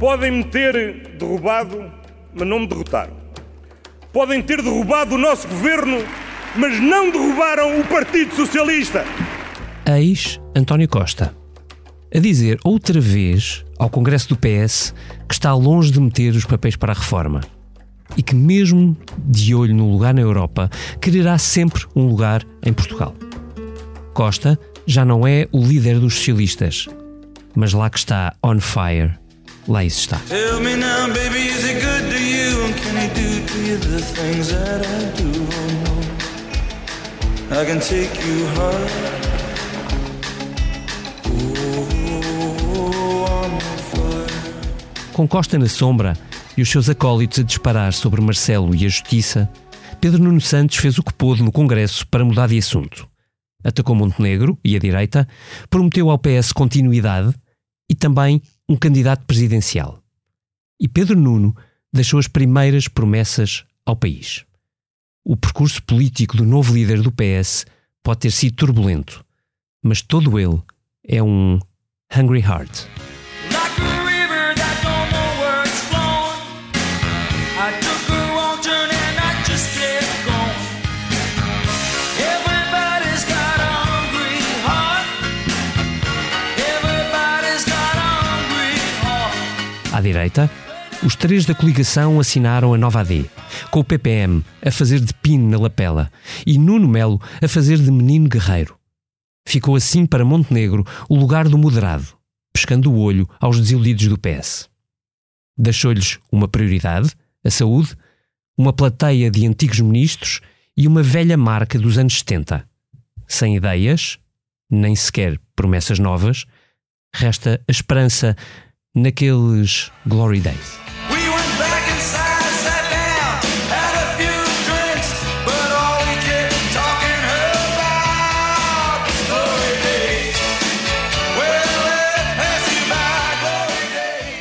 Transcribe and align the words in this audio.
Podem-me 0.00 0.42
ter 0.44 1.12
derrubado, 1.18 1.92
mas 2.32 2.48
não 2.48 2.60
me 2.60 2.66
derrotaram. 2.66 3.12
Podem 4.10 4.40
ter 4.40 4.62
derrubado 4.62 5.14
o 5.14 5.18
nosso 5.18 5.46
governo, 5.46 5.98
mas 6.56 6.80
não 6.80 7.10
derrubaram 7.10 7.78
o 7.78 7.84
Partido 7.84 8.34
Socialista. 8.34 9.04
Eis 9.84 10.40
António 10.56 10.88
Costa. 10.88 11.34
A 12.14 12.18
dizer 12.18 12.58
outra 12.64 12.98
vez 12.98 13.62
ao 13.78 13.90
Congresso 13.90 14.30
do 14.30 14.36
PS 14.38 14.94
que 15.28 15.34
está 15.34 15.52
longe 15.52 15.92
de 15.92 16.00
meter 16.00 16.34
os 16.34 16.46
papéis 16.46 16.76
para 16.76 16.92
a 16.92 16.96
reforma 16.96 17.42
e 18.16 18.22
que, 18.22 18.34
mesmo 18.34 18.96
de 19.18 19.54
olho 19.54 19.74
no 19.74 19.92
lugar 19.92 20.14
na 20.14 20.22
Europa, 20.22 20.70
quererá 20.98 21.36
sempre 21.36 21.84
um 21.94 22.06
lugar 22.06 22.42
em 22.64 22.72
Portugal. 22.72 23.14
Costa 24.14 24.58
já 24.86 25.04
não 25.04 25.26
é 25.26 25.46
o 25.52 25.62
líder 25.62 26.00
dos 26.00 26.14
socialistas, 26.14 26.88
mas 27.54 27.74
lá 27.74 27.90
que 27.90 27.98
está 27.98 28.34
on 28.42 28.58
fire, 28.60 29.19
lá 29.70 29.84
isso 29.84 30.00
está. 30.00 30.20
Com 45.12 45.28
Costa 45.28 45.58
na 45.58 45.68
sombra 45.68 46.16
e 46.56 46.62
os 46.62 46.68
seus 46.68 46.88
acólitos 46.88 47.38
a 47.38 47.42
disparar 47.42 47.92
sobre 47.92 48.20
Marcelo 48.20 48.74
e 48.74 48.84
a 48.84 48.88
Justiça, 48.88 49.48
Pedro 50.00 50.22
Nuno 50.22 50.40
Santos 50.40 50.78
fez 50.78 50.98
o 50.98 51.02
que 51.02 51.12
pôde 51.12 51.42
no 51.42 51.52
Congresso 51.52 52.06
para 52.08 52.24
mudar 52.24 52.48
de 52.48 52.58
assunto. 52.58 53.08
Atacou 53.62 53.94
Montenegro 53.94 54.58
e 54.64 54.74
a 54.74 54.78
direita, 54.78 55.28
prometeu 55.68 56.10
ao 56.10 56.18
PS 56.18 56.52
continuidade 56.52 57.34
e 57.88 57.94
também 57.94 58.40
um 58.70 58.76
candidato 58.76 59.26
presidencial. 59.26 60.00
E 60.78 60.86
Pedro 60.86 61.18
Nuno 61.18 61.56
deixou 61.92 62.20
as 62.20 62.28
primeiras 62.28 62.86
promessas 62.86 63.64
ao 63.84 63.96
país. 63.96 64.44
O 65.24 65.36
percurso 65.36 65.82
político 65.82 66.36
do 66.36 66.44
novo 66.44 66.72
líder 66.72 67.02
do 67.02 67.10
PS 67.10 67.66
pode 68.00 68.20
ter 68.20 68.30
sido 68.30 68.54
turbulento, 68.54 69.24
mas 69.82 70.02
todo 70.02 70.38
ele 70.38 70.62
é 71.04 71.20
um 71.20 71.58
Hungry 72.16 72.42
Heart. 72.42 72.86
À 90.00 90.02
direita, 90.02 90.50
os 91.04 91.14
três 91.14 91.44
da 91.44 91.54
coligação 91.54 92.18
assinaram 92.18 92.72
a 92.72 92.78
nova 92.78 93.00
AD, 93.00 93.30
com 93.70 93.80
o 93.80 93.84
PPM 93.84 94.42
a 94.64 94.70
fazer 94.70 94.98
de 94.98 95.12
pino 95.12 95.46
na 95.50 95.58
lapela 95.58 96.10
e 96.46 96.56
Nuno 96.56 96.88
Melo 96.88 97.20
a 97.42 97.46
fazer 97.46 97.76
de 97.76 97.92
menino 97.92 98.26
guerreiro. 98.26 98.78
Ficou 99.46 99.76
assim 99.76 100.06
para 100.06 100.24
Montenegro 100.24 100.86
o 101.06 101.14
lugar 101.14 101.50
do 101.50 101.58
moderado, 101.58 102.06
pescando 102.50 102.90
o 102.90 102.98
olho 102.98 103.28
aos 103.38 103.60
desiludidos 103.60 104.06
do 104.06 104.16
PS. 104.16 104.70
Deixou-lhes 105.54 106.18
uma 106.32 106.48
prioridade, 106.48 107.10
a 107.44 107.50
saúde, 107.50 107.94
uma 108.56 108.72
plateia 108.72 109.30
de 109.30 109.46
antigos 109.46 109.80
ministros 109.80 110.40
e 110.74 110.88
uma 110.88 111.02
velha 111.02 111.36
marca 111.36 111.78
dos 111.78 111.98
anos 111.98 112.18
70. 112.20 112.66
Sem 113.28 113.54
ideias, 113.54 114.18
nem 114.70 114.96
sequer 114.96 115.38
promessas 115.54 115.98
novas, 115.98 116.46
resta 117.14 117.60
a 117.68 117.70
esperança 117.70 118.34
naqueles 118.94 119.90
Glory 120.06 120.40
Days. 120.40 120.78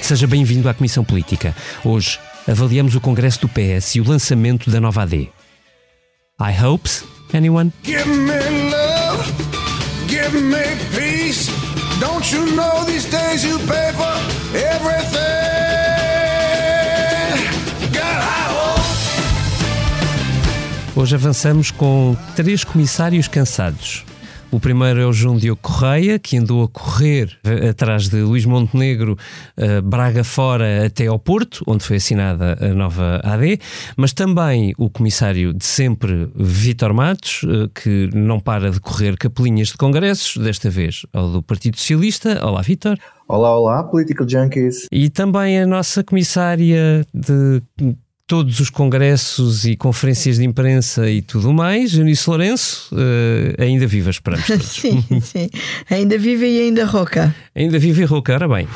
Seja 0.02 0.26
bem-vindo 0.26 0.68
à 0.68 0.74
Comissão 0.74 1.04
Política. 1.04 1.56
Hoje 1.86 2.20
avaliamos 2.48 2.96
o 2.96 3.00
Congresso 3.00 3.42
do 3.42 3.50
PS 3.50 3.94
e 3.94 4.02
o 4.02 4.08
lançamento 4.08 4.72
da 4.72 4.82
nova 4.82 5.04
AD. 5.04 5.16
I 6.42 6.64
hopes, 6.64 7.06
anyone? 7.32 7.72
Give 7.84 8.08
me 8.08 8.72
love, 8.72 9.32
give 10.08 10.36
me 10.42 10.64
peace. 10.96 11.52
Don't 12.00 12.34
you 12.34 12.56
know 12.56 12.86
these 12.86 13.08
days 13.12 13.44
you 13.44 13.60
pay 13.68 13.94
for? 13.94 14.39
Hoje 21.00 21.16
avançamos 21.16 21.72
com 21.72 22.18
três 22.36 22.66
comissários 22.66 23.28
cansados. 23.28 24.04
O 24.52 24.60
primeiro 24.60 25.00
é 25.00 25.06
o 25.06 25.14
João 25.14 25.38
Diogo 25.38 25.62
Correia, 25.62 26.20
que 26.20 26.36
andou 26.36 26.64
a 26.64 26.68
correr 26.68 27.40
atrás 27.70 28.10
de 28.10 28.18
Luís 28.22 28.44
Montenegro, 28.44 29.18
uh, 29.58 29.82
Braga 29.82 30.26
fora 30.26 30.88
até 30.88 31.08
ao 31.08 31.18
Porto, 31.18 31.64
onde 31.66 31.86
foi 31.86 31.98
assinada 31.98 32.58
a 32.60 32.74
nova 32.74 33.22
AD, 33.24 33.60
mas 33.96 34.12
também 34.12 34.74
o 34.78 34.90
comissário 34.90 35.54
de 35.54 35.66
sempre, 35.66 36.28
Vítor 36.36 36.94
Matos, 36.94 37.44
uh, 37.44 37.70
que 37.70 38.10
não 38.14 38.40
para 38.40 38.70
de 38.70 38.82
correr 38.82 39.16
capelinhas 39.18 39.70
de 39.70 39.78
congressos, 39.78 40.36
desta 40.36 40.70
vez 40.70 41.06
ao 41.14 41.32
do 41.32 41.42
Partido 41.42 41.78
Socialista. 41.78 42.46
Olá, 42.46 42.62
Vítor. 42.62 42.98
Olá, 43.30 43.56
olá, 43.56 43.84
Political 43.84 44.28
Junkies. 44.28 44.88
E 44.92 45.08
também 45.08 45.60
a 45.62 45.68
nossa 45.68 46.04
comissária 46.04 47.06
de 47.14 47.62
todos 48.26 48.60
os 48.60 48.72
congressos 48.72 49.66
e 49.66 49.76
conferências 49.76 50.38
de 50.38 50.46
imprensa 50.46 51.08
e 51.08 51.22
tudo 51.22 51.54
mais, 51.54 51.94
Eunice 51.94 52.28
Lourenço, 52.28 52.90
uh, 52.96 53.62
ainda 53.62 53.86
viva, 53.86 54.10
esperamos 54.10 54.46
todos. 54.50 54.66
sim, 54.66 55.04
sim. 55.22 55.48
Ainda 55.92 56.18
vive 56.18 56.48
e 56.48 56.60
ainda 56.60 56.86
roca. 56.86 57.36
Ainda 57.56 57.78
vive 57.78 58.02
e 58.02 58.06
roca, 58.06 58.34
ora 58.34 58.48
bem. 58.48 58.68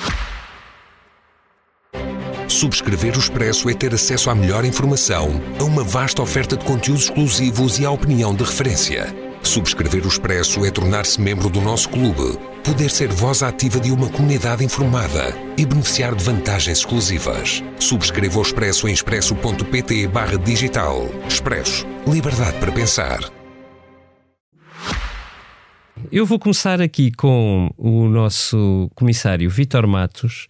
Subscrever 2.48 3.16
o 3.16 3.20
Expresso 3.20 3.68
é 3.72 3.74
ter 3.74 3.92
acesso 3.92 4.30
à 4.30 4.36
melhor 4.36 4.64
informação, 4.66 5.32
a 5.60 5.64
uma 5.64 5.84
vasta 5.84 6.22
oferta 6.22 6.56
de 6.56 6.64
conteúdos 6.64 7.06
exclusivos 7.06 7.80
e 7.80 7.86
à 7.88 7.90
opinião 7.90 8.36
de 8.36 8.44
referência. 8.44 9.33
Subscrever 9.44 10.06
o 10.06 10.08
Expresso 10.08 10.66
é 10.66 10.72
tornar-se 10.72 11.22
membro 11.22 11.50
do 11.50 11.62
nosso 11.62 11.90
clube, 11.90 12.40
poder 12.64 12.90
ser 12.90 13.10
voz 13.10 13.44
ativa 13.44 13.80
de 13.80 13.92
uma 13.92 14.10
comunidade 14.10 14.64
informada 14.64 15.36
e 15.58 15.66
beneficiar 15.66 16.16
de 16.16 16.24
vantagens 16.24 16.80
exclusivas. 16.80 17.64
Subscreva 17.78 18.40
o 18.40 18.42
Expresso 18.42 18.88
em 18.88 18.94
expresso.pt 18.94 20.08
barra 20.08 20.38
digital. 20.38 21.10
Expresso. 21.28 21.86
Liberdade 22.08 22.58
para 22.58 22.72
pensar. 22.72 23.20
Eu 26.12 26.26
vou 26.26 26.40
começar 26.40 26.82
aqui 26.82 27.12
com 27.12 27.70
o 27.78 28.08
nosso 28.08 28.90
comissário 28.96 29.50
Vítor 29.50 29.86
Matos, 29.88 30.48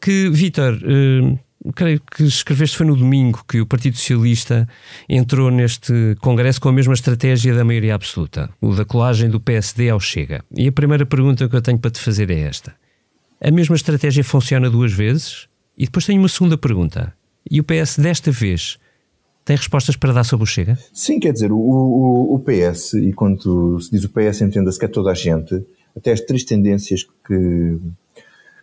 que, 0.00 0.28
Vítor, 0.30 0.78
eh, 0.84 1.38
creio 1.74 2.00
que 2.00 2.24
escreveste 2.24 2.76
foi 2.76 2.86
no 2.86 2.96
domingo 2.96 3.44
que 3.48 3.60
o 3.60 3.66
Partido 3.66 3.96
Socialista 3.96 4.68
entrou 5.08 5.50
neste 5.50 6.16
Congresso 6.20 6.60
com 6.60 6.68
a 6.68 6.72
mesma 6.72 6.94
estratégia 6.94 7.54
da 7.54 7.64
maioria 7.64 7.94
absoluta, 7.94 8.50
o 8.60 8.74
da 8.74 8.84
colagem 8.84 9.28
do 9.28 9.40
PSD 9.40 9.90
ao 9.90 10.00
Chega. 10.00 10.44
E 10.56 10.68
a 10.68 10.72
primeira 10.72 11.04
pergunta 11.04 11.48
que 11.48 11.56
eu 11.56 11.62
tenho 11.62 11.78
para 11.78 11.90
te 11.90 12.00
fazer 12.00 12.30
é 12.30 12.40
esta: 12.40 12.74
a 13.40 13.50
mesma 13.50 13.76
estratégia 13.76 14.24
funciona 14.24 14.70
duas 14.70 14.92
vezes? 14.92 15.46
E 15.76 15.84
depois 15.84 16.06
tenho 16.06 16.20
uma 16.20 16.28
segunda 16.28 16.58
pergunta. 16.58 17.12
E 17.50 17.60
o 17.60 17.64
PS 17.64 17.98
desta 17.98 18.30
vez 18.30 18.78
tem 19.44 19.56
respostas 19.56 19.96
para 19.96 20.12
dar 20.12 20.24
sobre 20.24 20.44
o 20.44 20.46
Chega? 20.46 20.78
Sim, 20.92 21.18
quer 21.18 21.32
dizer, 21.32 21.50
o, 21.50 21.56
o, 21.56 22.34
o 22.34 22.38
PS, 22.40 22.94
e 22.94 23.12
quando 23.12 23.80
se 23.80 23.90
diz 23.90 24.04
o 24.04 24.08
PS, 24.10 24.42
entenda-se 24.42 24.78
que 24.78 24.84
é 24.84 24.88
toda 24.88 25.10
a 25.10 25.14
gente, 25.14 25.64
até 25.96 26.12
as 26.12 26.20
três 26.20 26.44
tendências 26.44 27.04
que 27.04 27.08
que 27.28 27.78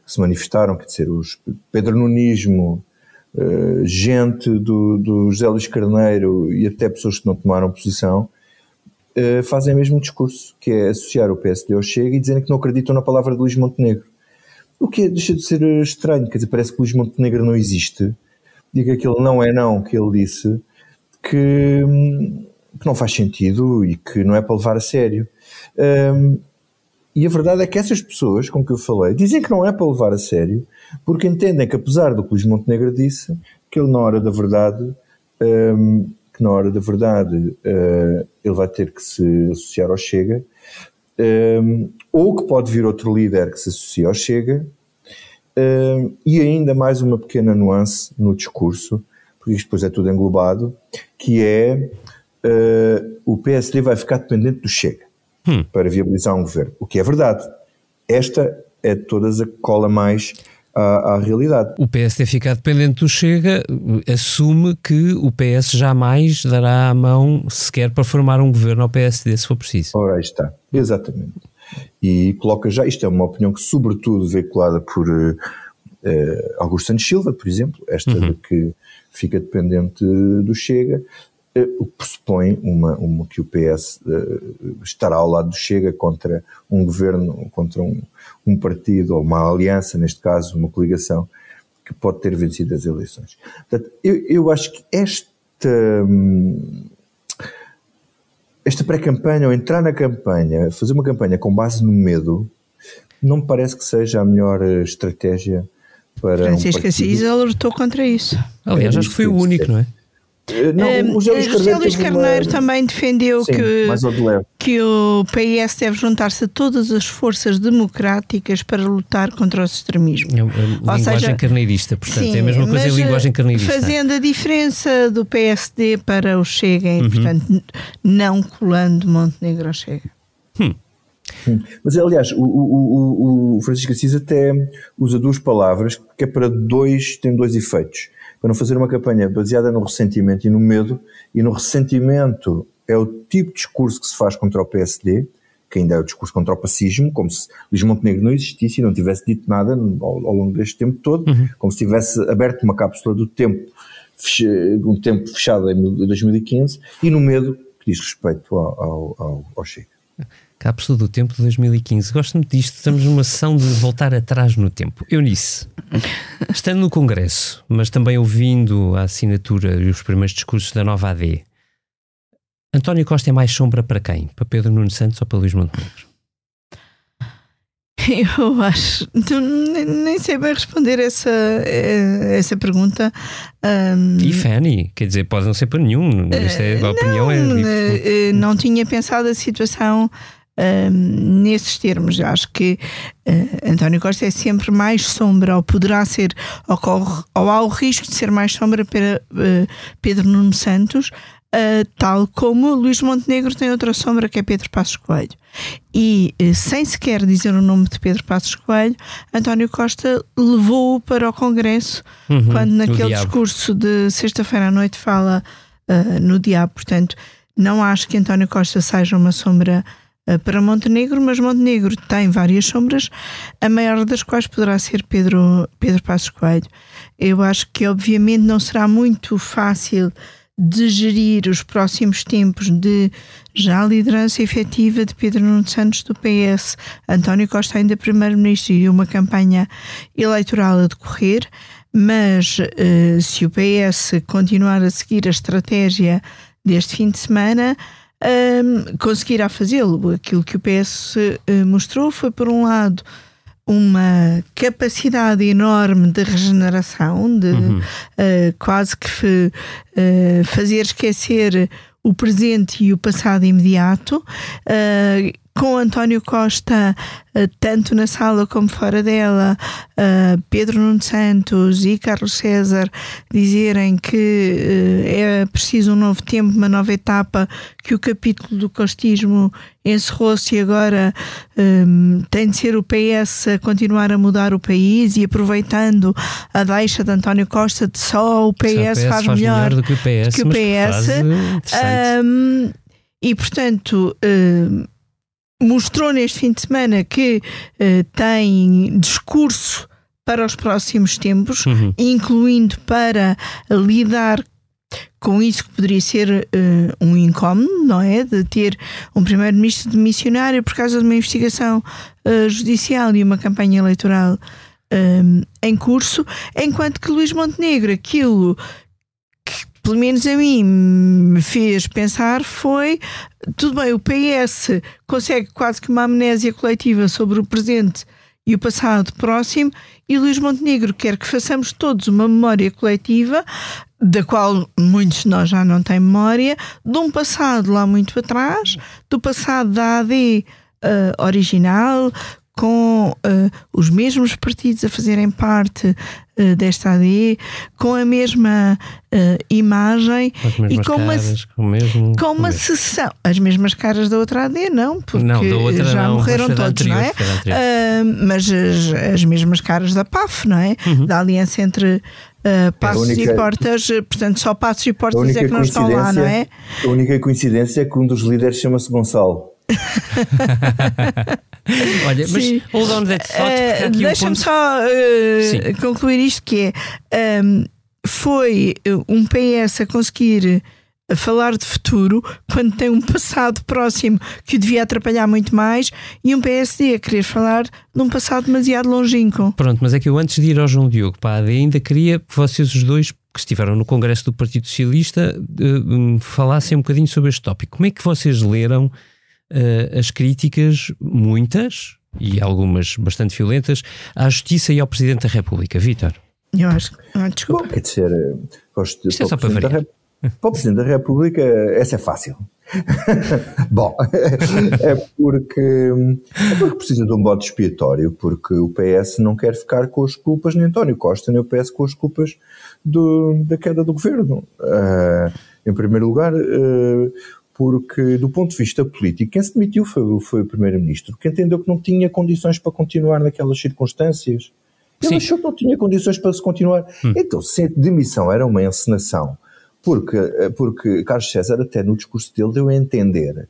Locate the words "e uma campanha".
238.74-239.68, 313.15-313.79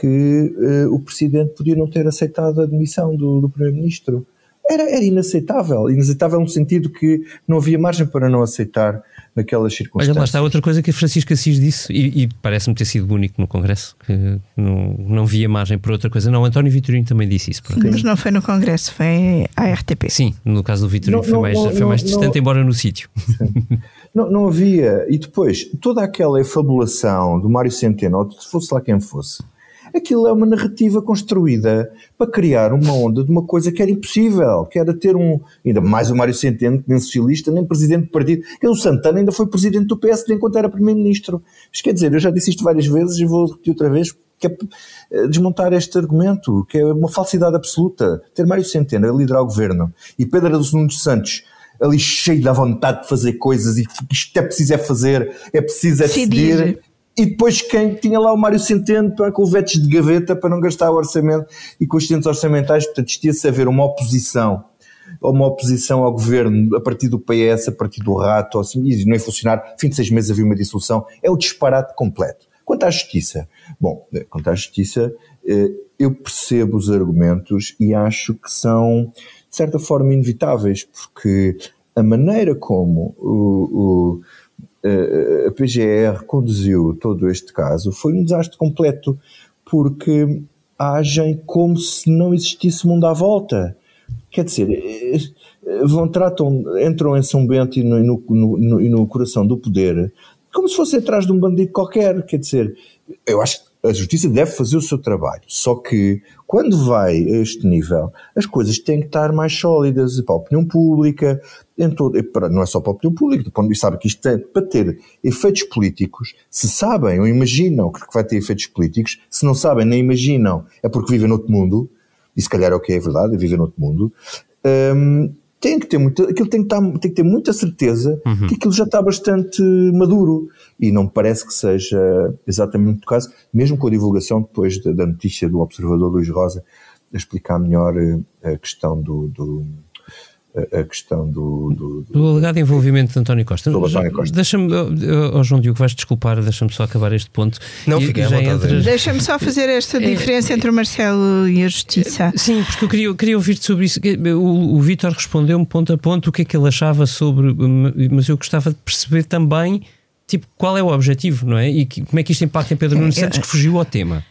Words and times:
que 0.00 0.54
uh, 0.86 0.94
o 0.94 1.00
Presidente 1.00 1.54
podia 1.54 1.76
não 1.76 1.90
ter 1.90 2.06
aceitado 2.06 2.62
a 2.62 2.66
demissão 2.66 3.14
do, 3.14 3.40
do 3.40 3.50
Primeiro-Ministro. 3.50 4.26
Era, 4.68 4.82
era 4.90 5.04
inaceitável. 5.04 5.88
Inaceitável 5.90 6.40
no 6.40 6.48
sentido 6.48 6.90
que 6.90 7.22
não 7.46 7.58
havia 7.58 7.78
margem 7.78 8.06
para 8.06 8.28
não 8.28 8.42
aceitar 8.42 9.02
naquelas 9.34 9.74
circunstâncias. 9.74 10.16
Olha, 10.16 10.20
lá 10.20 10.24
está 10.24 10.40
outra 10.40 10.62
coisa 10.62 10.82
que 10.82 10.90
a 10.90 10.92
Francisca 10.92 11.34
Assis 11.34 11.60
disse, 11.60 11.92
e, 11.92 12.22
e 12.22 12.28
parece-me 12.40 12.74
ter 12.74 12.86
sido 12.86 13.12
único 13.12 13.40
no 13.40 13.46
Congresso, 13.46 13.94
que 14.04 14.40
não, 14.56 14.94
não 14.98 15.26
via 15.26 15.48
margem 15.48 15.78
para 15.78 15.92
outra 15.92 16.08
coisa. 16.08 16.30
Não, 16.30 16.44
António 16.44 16.72
Vitorino 16.72 17.04
também 17.04 17.28
disse 17.28 17.50
isso. 17.50 17.62
Mas 17.76 18.02
não 18.02 18.16
foi 18.16 18.30
no 18.30 18.40
Congresso, 18.40 18.92
foi 18.94 19.46
à 19.54 19.72
RTP. 19.72 20.08
Sim, 20.08 20.34
no 20.44 20.62
caso 20.62 20.86
do 20.86 20.88
Vitorino 20.88 21.22
foi, 21.22 21.38
mais, 21.38 21.58
não, 21.58 21.70
foi 21.70 21.86
mais 21.86 22.02
distante, 22.02 22.38
embora 22.38 22.64
no 22.64 22.72
sítio. 22.72 23.10
Não, 24.14 24.30
não 24.30 24.48
havia. 24.48 25.04
E 25.10 25.18
depois, 25.18 25.68
toda 25.78 26.02
aquela 26.02 26.40
efabulação 26.40 27.38
do 27.38 27.50
Mário 27.50 27.70
Centeno, 27.70 28.16
ou 28.16 28.30
se 28.32 28.50
fosse 28.50 28.72
lá 28.72 28.80
quem 28.80 28.98
fosse, 28.98 29.42
aquilo 29.98 30.26
é 30.26 30.32
uma 30.32 30.46
narrativa 30.46 31.00
construída 31.02 31.90
para 32.16 32.30
criar 32.30 32.72
uma 32.72 32.92
onda 32.92 33.24
de 33.24 33.30
uma 33.30 33.42
coisa 33.42 33.72
que 33.72 33.82
era 33.82 33.90
impossível, 33.90 34.66
que 34.66 34.78
era 34.78 34.94
ter 34.94 35.16
um, 35.16 35.40
ainda 35.64 35.80
mais 35.80 36.10
o 36.10 36.16
Mário 36.16 36.34
Centeno, 36.34 36.82
nem 36.86 36.98
socialista, 36.98 37.50
nem 37.50 37.64
presidente 37.64 38.06
do 38.06 38.10
partido, 38.10 38.42
o 38.64 38.74
Santana 38.74 39.18
ainda 39.18 39.32
foi 39.32 39.46
presidente 39.46 39.86
do 39.86 39.96
PSD 39.96 40.34
enquanto 40.34 40.56
era 40.56 40.68
primeiro-ministro. 40.68 41.42
Mas 41.70 41.80
quer 41.80 41.92
dizer, 41.92 42.12
eu 42.12 42.18
já 42.18 42.30
disse 42.30 42.50
isto 42.50 42.64
várias 42.64 42.86
vezes 42.86 43.18
e 43.18 43.24
vou 43.24 43.46
repetir 43.46 43.72
outra 43.72 43.90
vez, 43.90 44.12
que 44.38 44.46
é 44.46 44.56
eh, 45.10 45.26
desmontar 45.28 45.72
este 45.72 45.96
argumento, 45.96 46.66
que 46.68 46.78
é 46.78 46.84
uma 46.84 47.08
falsidade 47.08 47.56
absoluta. 47.56 48.22
Ter 48.34 48.46
Mário 48.46 48.64
Centeno 48.64 49.08
a 49.08 49.16
liderar 49.16 49.42
o 49.42 49.46
governo 49.46 49.92
e 50.18 50.26
Pedro 50.26 50.60
Nunes 50.72 51.02
Santos 51.02 51.44
ali 51.80 51.98
cheio 51.98 52.42
da 52.42 52.52
vontade 52.52 53.02
de 53.02 53.08
fazer 53.08 53.34
coisas 53.34 53.76
e 53.76 53.84
isto 54.10 54.38
é 54.38 54.42
preciso 54.42 54.74
é 54.74 54.78
fazer, 54.78 55.36
é 55.52 55.60
preciso 55.60 56.04
é 56.04 56.06
decidir 56.06 56.78
e 57.16 57.26
depois 57.26 57.62
quem 57.62 57.94
tinha 57.94 58.18
lá 58.18 58.32
o 58.32 58.36
Mário 58.36 58.58
Centeno 58.58 59.14
para, 59.14 59.32
com 59.32 59.44
de 59.44 59.88
gaveta 59.88 60.36
para 60.36 60.50
não 60.50 60.60
gastar 60.60 60.90
o 60.90 60.94
orçamento 60.94 61.46
e 61.80 61.86
com 61.86 61.96
os 61.96 62.06
tentos 62.06 62.26
orçamentais, 62.26 62.84
portanto 62.84 63.08
isto 63.08 63.24
ia-se 63.24 63.48
haver 63.48 63.68
uma 63.68 63.84
oposição 63.84 64.64
uma 65.22 65.46
oposição 65.46 66.02
ao 66.02 66.12
governo 66.12 66.76
a 66.76 66.80
partir 66.80 67.08
do 67.08 67.18
PS, 67.18 67.68
a 67.68 67.72
partir 67.72 68.02
do 68.02 68.14
rato, 68.14 68.58
assim, 68.58 68.84
e 68.84 69.04
não 69.04 69.14
ia 69.14 69.20
funcionar, 69.20 69.74
fim 69.78 69.88
de 69.88 69.96
seis 69.96 70.10
meses 70.10 70.30
havia 70.30 70.44
uma 70.44 70.54
dissolução, 70.54 71.06
é 71.22 71.30
o 71.30 71.36
disparate 71.36 71.94
completo. 71.94 72.46
Quanto 72.64 72.84
à 72.84 72.90
justiça, 72.90 73.48
bom, 73.80 74.04
quanto 74.28 74.50
à 74.50 74.54
justiça, 74.54 75.14
eh, 75.46 75.70
eu 75.98 76.12
percebo 76.12 76.76
os 76.76 76.90
argumentos 76.90 77.76
e 77.78 77.94
acho 77.94 78.34
que 78.34 78.50
são, 78.50 79.12
de 79.48 79.56
certa 79.56 79.78
forma, 79.78 80.12
inevitáveis, 80.12 80.84
porque 80.84 81.56
a 81.94 82.02
maneira 82.02 82.54
como 82.54 83.14
o, 83.18 84.18
o 84.18 84.20
a 85.46 85.50
PGR 85.50 86.24
conduziu 86.26 86.96
todo 87.00 87.28
este 87.28 87.52
caso 87.52 87.90
foi 87.90 88.12
um 88.12 88.22
desastre 88.22 88.56
completo, 88.56 89.18
porque 89.64 90.40
agem 90.78 91.40
como 91.44 91.76
se 91.76 92.10
não 92.10 92.32
existisse 92.32 92.86
mundo 92.86 93.06
à 93.06 93.12
volta. 93.12 93.76
Quer 94.30 94.44
dizer, 94.44 94.70
eh, 94.70 95.84
vão, 95.84 96.06
tratam, 96.06 96.62
entram 96.78 97.16
em 97.16 97.22
São 97.22 97.46
Bento 97.46 97.78
e 97.78 97.82
no, 97.82 97.98
no, 98.28 98.58
no, 98.58 98.80
no 98.80 99.06
coração 99.06 99.46
do 99.46 99.56
poder 99.56 100.12
como 100.56 100.70
se 100.70 100.76
fosse 100.76 100.96
atrás 100.96 101.26
de 101.26 101.32
um 101.32 101.38
bandido 101.38 101.70
qualquer. 101.70 102.24
Quer 102.24 102.38
dizer, 102.38 102.74
eu 103.26 103.42
acho 103.42 103.62
que 103.62 103.70
a 103.86 103.92
justiça 103.92 104.28
deve 104.28 104.50
fazer 104.50 104.76
o 104.76 104.80
seu 104.82 104.98
trabalho, 104.98 105.42
só 105.46 105.74
que 105.74 106.22
quando 106.46 106.84
vai 106.84 107.16
a 107.16 107.38
este 107.38 107.66
nível, 107.66 108.12
as 108.34 108.46
coisas 108.46 108.78
têm 108.78 109.00
que 109.00 109.06
estar 109.06 109.32
mais 109.32 109.52
sólidas 109.52 110.20
para 110.20 110.34
a 110.34 110.38
opinião 110.38 110.64
pública, 110.64 111.40
em 111.78 111.90
todo, 111.90 112.18
não 112.50 112.62
é 112.62 112.66
só 112.66 112.80
para 112.80 112.92
a 112.92 112.94
opinião 112.94 113.14
pública, 113.14 113.50
sabe 113.74 113.98
que 113.98 114.08
isto 114.08 114.20
para 114.52 114.62
ter 114.62 114.98
efeitos 115.22 115.64
políticos, 115.64 116.34
se 116.50 116.68
sabem 116.68 117.20
ou 117.20 117.26
imaginam 117.26 117.90
que 117.90 118.00
vai 118.12 118.24
ter 118.24 118.36
efeitos 118.36 118.66
políticos, 118.66 119.20
se 119.30 119.44
não 119.44 119.54
sabem 119.54 119.84
nem 119.84 120.00
imaginam, 120.00 120.64
é 120.82 120.88
porque 120.88 121.12
vivem 121.12 121.28
noutro 121.28 121.50
mundo, 121.50 121.88
e 122.36 122.42
se 122.42 122.48
calhar 122.48 122.72
é 122.72 122.74
o 122.74 122.80
que 122.80 122.92
é 122.92 122.98
verdade, 122.98 123.34
é 123.34 123.38
viver 123.38 123.56
noutro 123.56 123.80
mundo, 123.80 124.12
hum, 124.94 125.32
tem 125.60 125.78
que 125.78 125.86
ter 125.86 125.98
muita, 125.98 126.24
aquilo 126.24 126.48
tem 126.48 126.60
que, 126.60 126.66
estar, 126.66 126.80
tem 126.80 127.10
que 127.10 127.16
ter 127.16 127.22
muita 127.22 127.52
certeza 127.52 128.20
uhum. 128.26 128.46
que 128.46 128.54
aquilo 128.54 128.72
já 128.72 128.84
está 128.84 129.00
bastante 129.00 129.62
maduro 129.92 130.48
e 130.78 130.92
não 130.92 131.04
me 131.04 131.10
parece 131.10 131.46
que 131.46 131.54
seja 131.54 132.34
exatamente 132.46 133.02
o 133.02 133.06
caso, 133.06 133.30
mesmo 133.52 133.76
com 133.78 133.86
a 133.86 133.90
divulgação 133.90 134.42
depois 134.42 134.82
da, 134.82 134.92
da 134.92 135.06
notícia 135.06 135.48
do 135.48 135.60
observador 135.60 136.12
Luís 136.12 136.28
Rosa 136.28 136.62
a 137.12 137.16
explicar 137.16 137.58
melhor 137.58 137.96
eh, 137.96 138.20
a 138.42 138.58
questão 138.58 139.00
do, 139.00 139.28
do 139.28 139.64
a 140.72 140.82
questão 140.84 141.28
do, 141.28 141.70
do, 141.74 142.02
do, 142.02 142.12
do 142.12 142.28
alegado 142.28 142.58
envolvimento 142.58 143.12
de 143.12 143.18
António 143.18 143.44
Costa. 143.44 143.70
António 143.70 144.12
Costa. 144.12 144.34
Deixa-me, 144.34 144.72
oh, 145.32 145.42
João 145.44 145.60
Diogo, 145.60 145.78
vais 145.78 145.94
desculpar, 145.94 146.40
deixa-me 146.42 146.72
só 146.72 146.84
acabar 146.84 147.12
este 147.12 147.28
ponto. 147.30 147.58
Não, 147.86 148.00
fiquei 148.00 148.24
à 148.24 148.28
vontade. 148.28 148.82
Deixa-me 148.82 149.20
só 149.20 149.38
fazer 149.38 149.68
esta 149.68 149.98
é, 149.98 150.00
diferença 150.00 150.52
é, 150.52 150.56
entre 150.56 150.70
o 150.70 150.72
Marcelo 150.72 151.48
e 151.48 151.62
a 151.62 151.68
Justiça. 151.68 152.32
Sim, 152.36 152.64
porque 152.64 152.84
eu 152.84 152.88
queria, 152.88 153.14
queria 153.14 153.36
ouvir-te 153.36 153.64
sobre 153.64 153.84
isso. 153.84 154.00
O, 154.38 154.76
o 154.76 154.80
Vítor 154.80 155.12
respondeu-me 155.12 155.66
ponto 155.66 155.92
a 155.92 155.98
ponto 155.98 156.28
o 156.28 156.32
que 156.32 156.42
é 156.42 156.44
que 156.44 156.56
ele 156.56 156.68
achava 156.68 157.06
sobre, 157.06 157.54
mas 158.10 158.28
eu 158.28 158.36
gostava 158.36 158.70
de 158.70 158.76
perceber 158.76 159.24
também 159.24 159.82
tipo, 160.26 160.46
qual 160.56 160.76
é 160.76 160.82
o 160.82 160.88
objetivo, 160.88 161.46
não 161.46 161.58
é? 161.58 161.70
E 161.70 161.86
que, 161.86 162.04
como 162.04 162.18
é 162.18 162.22
que 162.22 162.32
isto 162.32 162.44
impacta 162.44 162.74
em 162.74 162.76
Pedro 162.76 162.98
Nunes 162.98 163.14
Santos, 163.14 163.38
que 163.38 163.46
fugiu 163.46 163.78
ao 163.78 163.84
tema. 163.84 164.24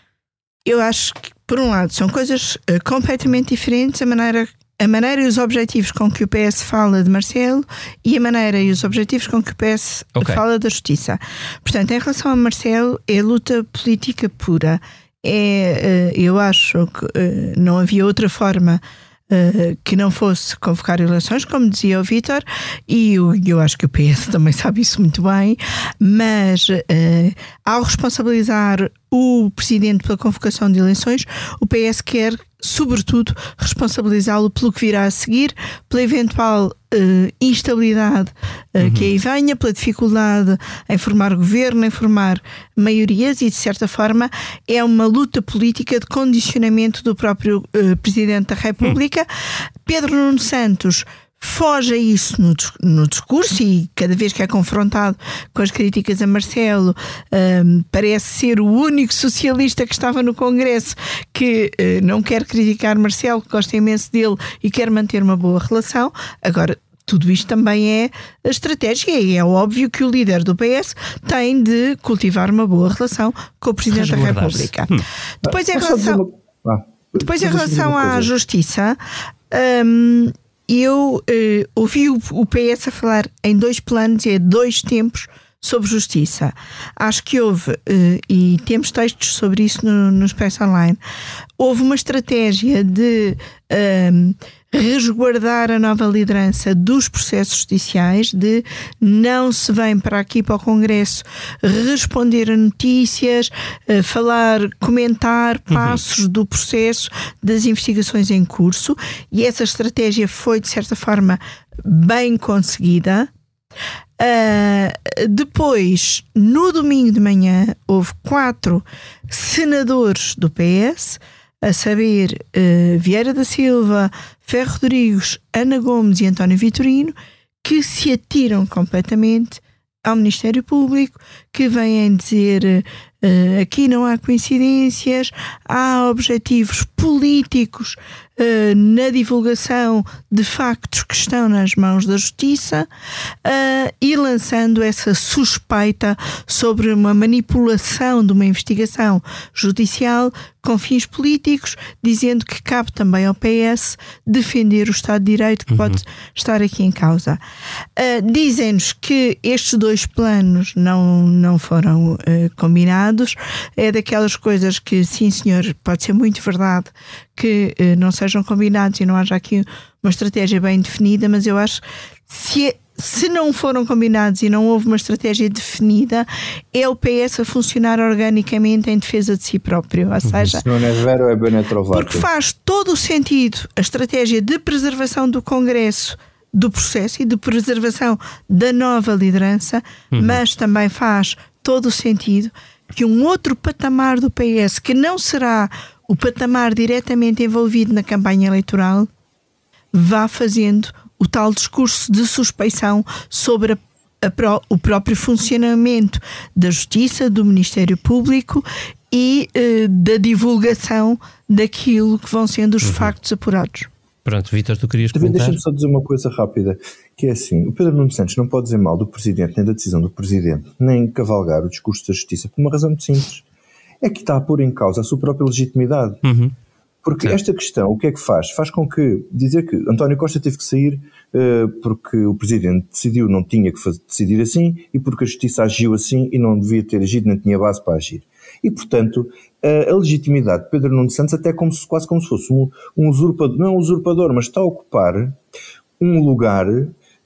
Eu 0.66 0.82
acho 0.82 1.14
que, 1.14 1.30
por 1.46 1.60
um 1.60 1.70
lado, 1.70 1.94
são 1.94 2.10
coisas 2.10 2.56
uh, 2.56 2.84
completamente 2.84 3.50
diferentes 3.50 4.02
a 4.02 4.06
maneira 4.06 4.48
a 4.78 4.88
maneira 4.88 5.22
e 5.22 5.28
os 5.28 5.38
objetivos 5.38 5.92
com 5.92 6.12
que 6.12 6.24
o 6.24 6.28
PS 6.28 6.62
fala 6.64 7.04
de 7.04 7.10
Marcelo 7.10 7.64
e 8.04 8.18
a 8.18 8.20
maneira 8.20 8.60
e 8.60 8.70
os 8.70 8.84
objetivos 8.84 9.28
com 9.28 9.42
que 9.42 9.52
o 9.52 9.56
PS 9.56 10.04
okay. 10.14 10.36
fala 10.36 10.60
da 10.60 10.70
justiça. 10.70 11.20
Portanto, 11.64 11.92
em 11.92 12.00
relação 12.00 12.32
a 12.32 12.36
Marcelo, 12.36 13.00
é 13.08 13.22
luta 13.22 13.66
política 13.72 14.28
pura. 14.30 14.82
É, 15.24 15.32
eh, 15.32 16.14
eu 16.16 16.38
acho 16.38 16.88
que 16.88 17.06
eh, 17.16 17.54
não 17.58 17.80
havia 17.80 18.06
outra 18.06 18.30
forma 18.30 18.80
uh, 19.32 19.78
que 19.84 19.96
não 19.96 20.12
fosse 20.12 20.56
convocar 20.58 21.00
eleições, 21.00 21.46
como 21.46 21.70
dizia 21.70 22.00
o 22.00 22.04
Vítor, 22.04 22.44
e 22.88 23.14
eu, 23.16 23.34
eu 23.46 23.60
acho 23.60 23.78
que 23.78 23.86
o 23.86 23.90
PS 23.90 24.28
também 24.32 24.54
sabe 24.54 24.82
isso 24.82 25.02
muito 25.02 25.22
bem, 25.22 25.58
mas 26.00 26.70
uh, 26.70 26.84
ao 27.64 27.84
responsabilizar 27.84 28.92
o 29.12 29.52
Presidente 29.56 30.04
pela 30.04 30.18
convocação 30.18 30.72
de 30.72 30.80
eleições, 30.80 31.26
o 31.62 31.68
PS 31.68 32.02
quer 32.02 32.36
sobretudo, 32.66 33.34
responsabilizá-lo 33.58 34.50
pelo 34.50 34.72
que 34.72 34.82
virá 34.82 35.06
a 35.06 35.12
seguir, 35.12 35.54
pela 35.88 36.02
eventual 36.02 36.72
uh, 36.96 37.32
instabilidade 37.42 38.32
uh, 38.74 38.80
uhum. 38.80 38.92
que 38.92 39.04
aí 39.04 39.18
venha, 39.18 39.56
pela 39.56 39.74
dificuldade 39.74 40.58
em 40.88 40.98
formar 40.98 41.36
governo, 41.36 41.86
em 41.86 41.90
formar 41.90 42.42
maiorias 42.76 43.42
e, 43.42 43.50
de 43.50 43.56
certa 43.56 43.88
forma, 43.88 44.30
é 44.68 44.84
uma 44.84 45.06
luta 45.06 45.42
política 45.42 46.00
de 46.00 46.06
condicionamento 46.06 47.04
do 47.04 47.16
próprio 47.16 47.64
uh, 47.76 47.98
Presidente 47.98 48.48
da 48.48 48.56
República. 48.56 49.22
Uhum. 49.22 49.68
Pedro 49.86 50.16
Nuno 50.16 50.40
Santos 50.40 51.06
foge 51.46 51.94
a 51.94 51.98
isso 51.98 52.42
no, 52.42 52.56
no, 52.82 53.08
discurso 53.08 53.62
e 53.62 53.90
cada 53.96 54.16
vez 54.16 54.34
que 54.34 54.42
é 54.42 54.48
confrontado 54.48 55.18
com 55.54 55.62
as 55.62 55.70
críticas 55.70 56.22
a 56.22 56.28
Marcelo, 56.28 56.96
um, 57.64 57.84
parece 57.92 58.40
ser 58.40 58.60
o 58.60 58.66
único 58.66 59.14
socialista 59.14 59.86
que 59.86 59.94
estava 59.94 60.24
no 60.24 60.34
Congresso 60.34 60.96
que 61.32 61.72
uh, 61.80 62.04
não 62.04 62.22
quer 62.22 62.46
criticar 62.46 62.98
Marcelo, 62.98 63.42
que 63.42 63.50
gosta 63.50 63.78
imenso 63.78 64.12
dele 64.12 64.36
e 64.62 64.72
quer 64.72 64.90
manter 64.90 65.22
uma 65.22 65.38
boa 65.38 65.60
relação. 65.60 66.12
Agora, 66.42 66.78
tudo 67.06 67.32
isto 67.32 67.48
também 67.48 67.88
é 67.88 68.10
a 68.44 68.50
estratégia 68.50 69.20
e 69.20 69.36
é 69.36 69.44
óbvio 69.44 69.90
que 69.90 70.04
o 70.04 70.10
líder 70.10 70.44
do 70.44 70.56
PS 70.56 70.96
tem 71.28 71.62
de 71.62 71.96
cultivar 72.02 72.50
uma 72.50 72.66
boa 72.66 72.92
relação 72.92 73.34
com 73.60 73.70
o 73.70 73.74
Presidente 73.74 74.12
da 74.12 74.18
República. 74.18 74.88
Hum. 74.90 74.98
Depois, 75.44 75.70
em 75.70 75.74
relação, 75.74 76.34
ah, 76.68 76.84
depois, 77.14 77.44
em 77.44 77.48
relação 77.48 77.98
à 77.98 78.20
Justiça, 78.22 78.98
um, 79.86 80.32
eu 80.68 81.18
uh, 81.18 81.70
ouvi 81.76 82.10
o, 82.10 82.20
o 82.32 82.46
PS 82.46 82.88
a 82.88 82.92
falar 82.92 83.30
em 83.44 83.56
dois 83.56 83.80
planos 83.80 84.26
e 84.26 84.40
dois 84.40 84.82
tempos 84.82 85.28
sobre 85.62 85.90
justiça. 85.90 86.54
Acho 86.96 87.24
que 87.24 87.42
houve, 87.42 87.72
uh, 87.72 88.20
e 88.30 88.58
temos 88.66 88.92
textos 88.92 89.36
sobre 89.36 89.64
isso 89.64 89.86
no, 89.86 90.12
no 90.12 90.26
Expresso 90.26 90.64
Online, 90.64 90.98
houve 91.58 91.82
uma 91.82 91.96
estratégia 91.96 92.84
de 92.84 93.38
uh, 93.72 94.36
resguardar 94.76 95.72
a 95.72 95.80
nova 95.80 96.06
liderança 96.06 96.76
dos 96.76 97.08
processos 97.08 97.60
judiciais, 97.60 98.34
de 98.34 98.64
não 99.00 99.52
se 99.52 99.72
vem 99.72 99.98
para 100.00 100.20
aqui 100.20 100.44
para 100.44 100.56
o 100.56 100.60
Congresso 100.60 101.24
responder 101.62 102.52
a 102.52 102.58
notícias, 102.58 103.50
a 103.88 104.04
falar, 104.04 104.62
comentar 104.80 105.56
uhum. 105.56 105.76
passos 105.76 106.26
uhum. 106.26 106.32
do 106.32 106.46
processo 106.46 107.10
das 107.42 107.66
investigações 107.66 108.30
em 108.30 108.44
curso, 108.44 108.96
e 109.32 109.46
essa 109.46 109.64
estratégia 109.64 110.28
foi, 110.28 110.60
de 110.60 110.68
certa 110.68 110.96
forma, 110.96 111.40
bem 111.84 112.38
conseguida. 112.38 113.30
Uh, 114.22 115.28
depois, 115.28 116.24
no 116.34 116.72
domingo 116.72 117.12
de 117.12 117.20
manhã, 117.20 117.68
houve 117.88 118.12
quatro 118.24 118.84
senadores 119.30 120.36
do 120.36 120.50
PS 120.50 121.20
a 121.62 121.74
saber 121.74 122.46
uh, 122.56 123.00
Vieira 123.00 123.34
da 123.34 123.44
Silva, 123.44 124.12
Ferro 124.46 124.74
Rodrigues, 124.74 125.40
Ana 125.54 125.80
Gomes 125.80 126.22
e 126.22 126.28
António 126.28 126.58
Vitorino, 126.58 127.14
que 127.64 127.82
se 127.82 128.12
atiram 128.12 128.66
completamente 128.66 129.60
ao 130.04 130.16
Ministério 130.16 130.62
Público, 130.62 131.20
que 131.52 131.68
vêm 131.68 132.16
dizer 132.16 132.86
uh, 133.24 133.62
aqui 133.62 133.88
não 133.88 134.06
há 134.06 134.20
coincidências, 134.20 135.32
há 135.68 136.08
objetivos 136.08 136.84
políticos 136.96 137.96
uh, 138.40 138.76
na 138.76 139.10
divulgação 139.10 140.04
de 140.32 140.44
factos 140.44 141.04
que 141.04 141.16
estão 141.16 141.48
nas 141.50 141.76
mãos 141.76 142.06
da 142.06 142.18
Justiça 142.18 142.88
uh, 143.46 143.96
e 144.02 144.16
lançando 144.16 144.84
essa 144.84 145.14
suspeita 145.14 146.18
sobre 146.46 146.92
uma 146.92 147.14
manipulação 147.14 148.26
de 148.26 148.32
uma 148.32 148.46
investigação 148.46 149.22
judicial 149.54 150.32
com 150.66 150.78
fins 150.80 151.06
políticos, 151.06 151.76
dizendo 152.02 152.44
que 152.44 152.62
cabe 152.62 152.92
também 152.92 153.26
ao 153.28 153.36
PS 153.36 153.98
defender 154.26 154.88
o 154.88 154.92
Estado 154.92 155.24
de 155.24 155.32
Direito 155.32 155.66
que 155.66 155.74
uhum. 155.74 155.78
pode 155.78 156.04
estar 156.34 156.62
aqui 156.62 156.84
em 156.84 156.92
causa. 156.92 157.40
Uh, 157.98 158.32
Dizem-nos 158.32 158.92
que 158.92 159.38
estes 159.44 159.76
dois 159.76 160.08
planos 160.08 160.74
não, 160.76 161.28
não 161.28 161.60
foram 161.60 162.14
uh, 162.14 162.18
combinados. 162.56 163.36
É 163.78 163.92
daquelas 163.92 164.36
coisas 164.36 164.80
que, 164.80 165.06
sim, 165.06 165.30
senhor, 165.30 165.64
pode 165.84 166.04
ser 166.04 166.14
muito 166.14 166.42
verdade 166.42 166.88
que 167.36 167.76
uh, 167.80 168.00
não 168.00 168.12
sejam 168.12 168.44
combinados 168.44 169.00
e 169.00 169.06
não 169.06 169.16
haja 169.16 169.36
aqui 169.36 169.64
uma 170.02 170.10
estratégia 170.10 170.60
bem 170.62 170.80
definida, 170.80 171.28
mas 171.28 171.46
eu 171.46 171.58
acho 171.58 171.82
se 172.26 172.68
é 172.68 172.76
se 172.98 173.28
não 173.28 173.52
foram 173.52 173.86
combinados 173.86 174.42
e 174.42 174.50
não 174.50 174.68
houve 174.68 174.88
uma 174.88 174.96
estratégia 174.96 175.50
definida, 175.50 176.26
é 176.74 176.88
o 176.88 176.96
PS 176.96 177.42
a 177.42 177.46
funcionar 177.46 178.00
organicamente 178.00 178.90
em 178.90 178.98
defesa 178.98 179.36
de 179.36 179.44
si 179.44 179.60
próprio. 179.60 180.08
Ou 180.08 180.14
uhum. 180.14 180.20
seja, 180.22 180.62
se 180.62 180.66
não 180.66 180.76
é 180.76 180.92
vero, 180.94 181.30
é 181.30 181.36
bene 181.36 181.64
Porque 181.64 182.18
faz 182.18 182.54
todo 182.64 182.94
o 182.94 182.96
sentido 182.96 183.68
a 183.76 183.82
estratégia 183.82 184.42
de 184.42 184.58
preservação 184.60 185.30
do 185.30 185.42
Congresso 185.42 186.18
do 186.54 186.72
processo 186.72 187.22
e 187.22 187.26
de 187.26 187.36
preservação 187.36 188.18
da 188.50 188.72
nova 188.72 189.14
liderança, 189.14 189.84
uhum. 190.10 190.22
mas 190.22 190.56
também 190.56 190.88
faz 190.88 191.36
todo 191.62 191.88
o 191.88 191.92
sentido 191.92 192.50
que 192.96 193.04
um 193.04 193.26
outro 193.26 193.58
patamar 193.58 194.22
do 194.22 194.32
PS, 194.32 194.80
que 194.80 194.94
não 194.94 195.18
será 195.18 195.70
o 196.08 196.16
patamar 196.16 196.74
diretamente 196.74 197.44
envolvido 197.44 197.94
na 197.94 198.04
campanha 198.04 198.48
eleitoral, 198.48 199.08
vá 199.92 200.28
fazendo 200.28 200.90
o 201.18 201.28
tal 201.28 201.54
discurso 201.54 202.12
de 202.12 202.28
suspeição 202.28 203.06
sobre 203.30 203.74
a 203.74 203.78
a, 204.26 204.62
o 204.70 204.78
próprio 204.78 205.16
funcionamento 205.16 206.20
da 206.56 206.70
Justiça, 206.70 207.30
do 207.30 207.46
Ministério 207.46 207.98
Público 207.98 208.64
e 209.12 209.48
eh, 209.54 209.88
da 209.88 210.18
divulgação 210.18 211.20
daquilo 211.48 212.20
que 212.20 212.30
vão 212.30 212.48
sendo 212.48 212.76
os 212.76 212.84
uhum. 212.84 212.94
factos 212.94 213.32
apurados. 213.32 213.88
Pronto, 214.24 214.50
Vitor, 214.52 214.76
tu 214.78 214.88
querias 214.88 215.12
Também 215.12 215.30
comentar? 215.30 215.48
Deixa-me 215.48 215.62
só 215.62 215.72
dizer 215.72 215.88
uma 215.88 216.02
coisa 216.02 216.30
rápida, 216.30 216.78
que 217.16 217.28
é 217.28 217.32
assim, 217.32 217.68
o 217.68 217.72
Pedro 217.72 217.94
Nuno 217.94 218.12
Santos 218.12 218.36
não 218.36 218.48
pode 218.48 218.66
dizer 218.66 218.78
mal 218.78 218.98
do 218.98 219.06
Presidente, 219.06 219.54
nem 219.56 219.66
da 219.66 219.74
decisão 219.74 220.02
do 220.02 220.10
Presidente, 220.10 220.72
nem 220.80 221.08
cavalgar 221.08 221.64
o 221.64 221.70
discurso 221.70 222.08
da 222.08 222.14
Justiça, 222.14 222.50
por 222.50 222.60
uma 222.60 222.72
razão 222.72 222.90
muito 222.90 223.04
simples. 223.04 223.44
É 224.02 224.10
que 224.10 224.20
está 224.20 224.38
a 224.38 224.42
pôr 224.42 224.62
em 224.62 224.72
causa 224.72 225.02
a 225.02 225.04
sua 225.04 225.18
própria 225.18 225.46
legitimidade. 225.46 226.16
Uhum. 226.24 226.52
Porque 227.06 227.28
esta 227.28 227.54
questão, 227.54 227.92
o 227.92 227.98
que 228.00 228.08
é 228.08 228.12
que 228.12 228.20
faz? 228.20 228.50
Faz 228.50 228.72
com 228.72 228.90
que 228.90 229.24
dizer 229.32 229.62
que 229.62 229.76
António 229.88 230.18
Costa 230.18 230.40
teve 230.40 230.58
que 230.58 230.64
sair 230.64 231.00
uh, 231.36 231.68
porque 231.84 232.18
o 232.26 232.34
Presidente 232.34 232.88
decidiu, 232.92 233.30
não 233.30 233.44
tinha 233.44 233.72
que 233.72 233.80
fazer, 233.80 234.02
decidir 234.08 234.42
assim, 234.42 234.76
e 234.92 234.98
porque 234.98 235.24
a 235.24 235.28
Justiça 235.28 235.62
agiu 235.62 235.94
assim 235.94 236.28
e 236.32 236.40
não 236.40 236.58
devia 236.58 236.84
ter 236.84 236.98
agido, 236.98 237.28
nem 237.28 237.38
tinha 237.38 237.60
base 237.60 237.84
para 237.86 237.94
agir. 237.94 238.24
E, 238.64 238.72
portanto, 238.72 239.30
uh, 239.64 239.94
a 239.94 239.96
legitimidade 239.96 240.64
de 240.64 240.72
Pedro 240.72 240.96
Nuno 240.96 241.12
Santos, 241.12 241.36
até 241.36 241.54
como 241.54 241.72
se, 241.72 241.86
quase 241.88 242.08
como 242.08 242.20
se 242.20 242.28
fosse 242.28 242.52
um, 242.52 242.72
um 242.98 243.08
usurpador, 243.08 243.56
não 243.56 243.68
é 243.68 243.70
um 243.70 243.78
usurpador, 243.78 244.34
mas 244.34 244.46
está 244.46 244.62
a 244.62 244.66
ocupar 244.66 245.32
um 246.02 246.20
lugar 246.26 246.66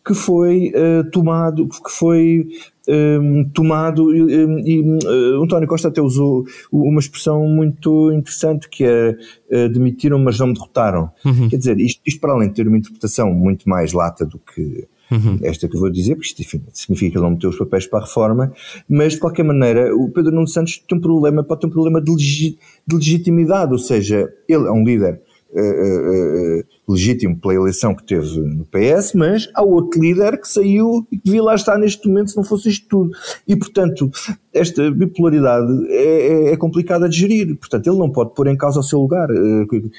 que 0.09 0.15
foi 0.15 0.73
uh, 0.73 1.07
tomado, 1.11 1.67
que 1.67 1.91
foi 1.91 2.47
um, 2.87 3.47
tomado 3.53 4.11
e, 4.11 4.21
e 4.65 4.81
uh, 4.81 5.43
António 5.43 5.67
Costa 5.67 5.89
até 5.89 6.01
usou 6.01 6.45
uma 6.71 6.99
expressão 6.99 7.45
muito 7.47 8.11
interessante 8.11 8.67
que 8.67 8.83
é 8.83 9.15
uh, 9.51 9.69
demitiram 9.69 10.17
mas 10.17 10.39
não 10.39 10.47
me 10.47 10.55
derrotaram. 10.55 11.11
Uhum. 11.23 11.47
Quer 11.47 11.57
dizer, 11.57 11.79
isto, 11.79 12.01
isto, 12.03 12.19
para 12.19 12.33
além 12.33 12.49
de 12.49 12.55
ter 12.55 12.67
uma 12.67 12.79
interpretação 12.79 13.31
muito 13.31 13.69
mais 13.69 13.93
lata 13.93 14.25
do 14.25 14.39
que 14.39 14.87
uhum. 15.11 15.37
esta 15.43 15.67
que 15.67 15.75
eu 15.75 15.79
vou 15.79 15.91
dizer, 15.91 16.15
porque 16.15 16.41
isto 16.41 16.59
significa 16.73 17.11
que 17.11 17.17
ele 17.19 17.23
não 17.25 17.33
meteu 17.33 17.51
os 17.51 17.57
papéis 17.59 17.85
para 17.85 17.99
a 17.99 18.05
reforma, 18.05 18.51
mas 18.89 19.13
de 19.13 19.19
qualquer 19.19 19.43
maneira 19.43 19.95
o 19.95 20.09
Pedro 20.09 20.31
Nuno 20.31 20.47
Santos 20.47 20.79
tem 20.79 20.97
um 20.97 21.01
problema, 21.01 21.43
pode 21.43 21.61
ter 21.61 21.67
um 21.67 21.69
problema 21.69 22.01
de, 22.01 22.11
legi 22.11 22.57
de 22.87 22.95
legitimidade, 22.95 23.73
ou 23.73 23.79
seja, 23.79 24.27
ele 24.47 24.67
é 24.67 24.71
um 24.71 24.83
líder 24.83 25.21
uh, 25.51 26.91
legítimo 26.91 27.39
pela 27.39 27.55
eleição 27.55 27.95
que 27.95 28.03
teve 28.03 28.39
no 28.39 28.65
PS, 28.65 29.13
mas 29.13 29.49
há 29.53 29.61
outro 29.61 30.01
líder 30.01 30.39
que 30.39 30.47
saiu 30.47 31.07
e 31.11 31.17
que 31.17 31.23
devia 31.25 31.43
lá 31.43 31.55
estar 31.55 31.77
neste 31.77 32.07
momento 32.07 32.31
se 32.31 32.37
não 32.37 32.43
fosse 32.43 32.69
isto 32.69 32.87
tudo. 32.87 33.11
E, 33.47 33.55
portanto, 33.55 34.11
esta 34.53 34.89
bipolaridade 34.91 35.87
é, 35.87 36.49
é, 36.49 36.53
é 36.53 36.57
complicada 36.57 37.07
de 37.07 37.17
gerir. 37.17 37.55
Portanto, 37.57 37.87
ele 37.87 37.97
não 37.97 38.09
pode 38.09 38.33
pôr 38.33 38.47
em 38.47 38.57
causa 38.57 38.79
o 38.79 38.83
seu 38.83 38.99
lugar 38.99 39.27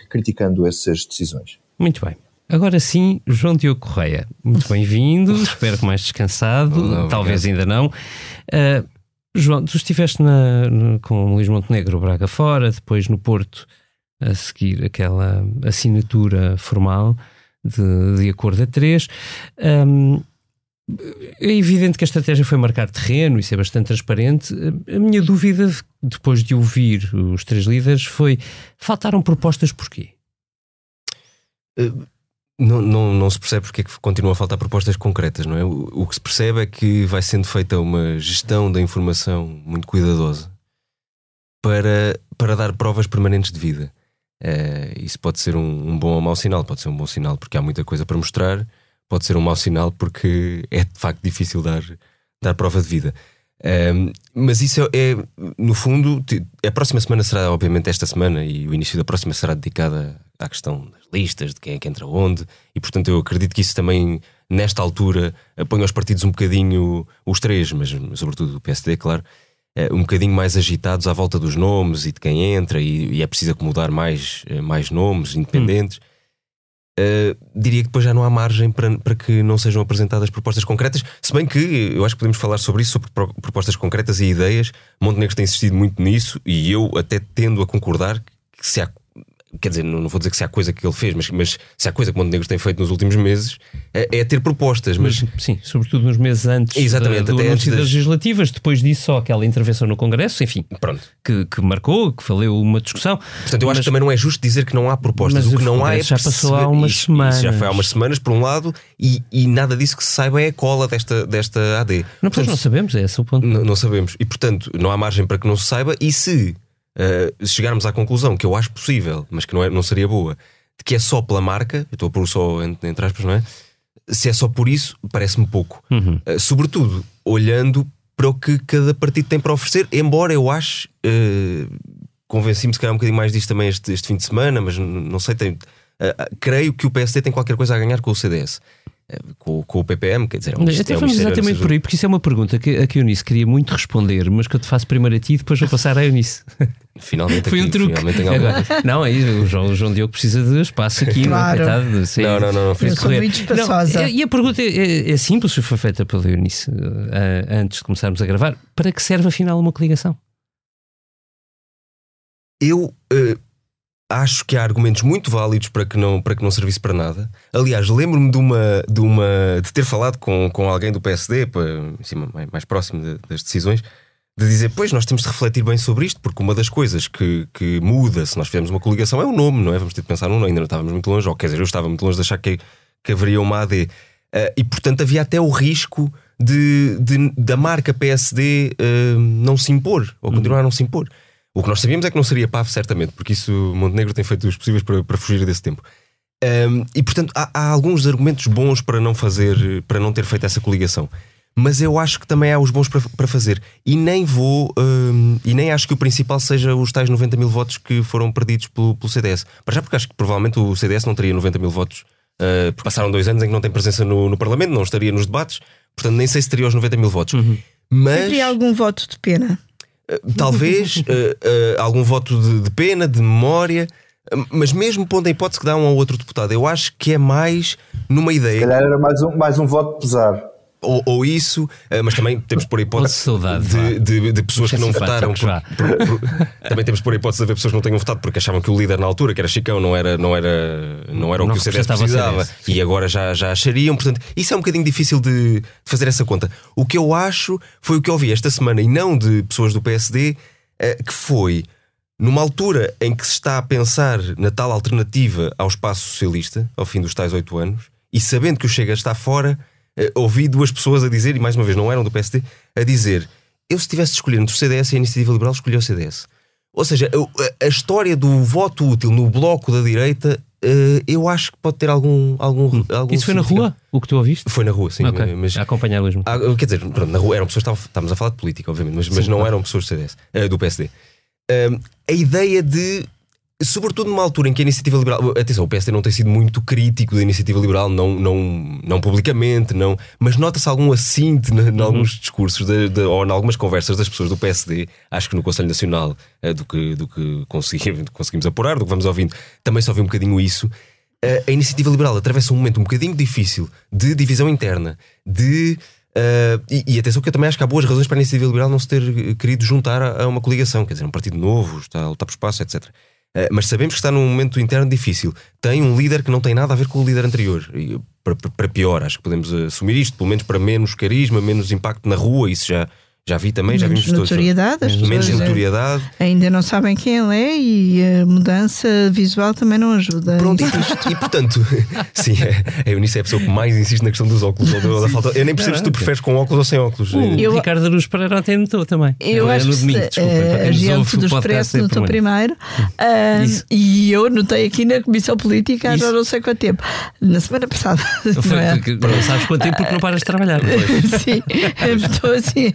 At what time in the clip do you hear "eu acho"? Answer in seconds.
81.95-82.15, 118.47-118.71, 130.33-130.89, 201.83-202.21, 226.53-226.93, 246.97-247.61, 271.07-271.53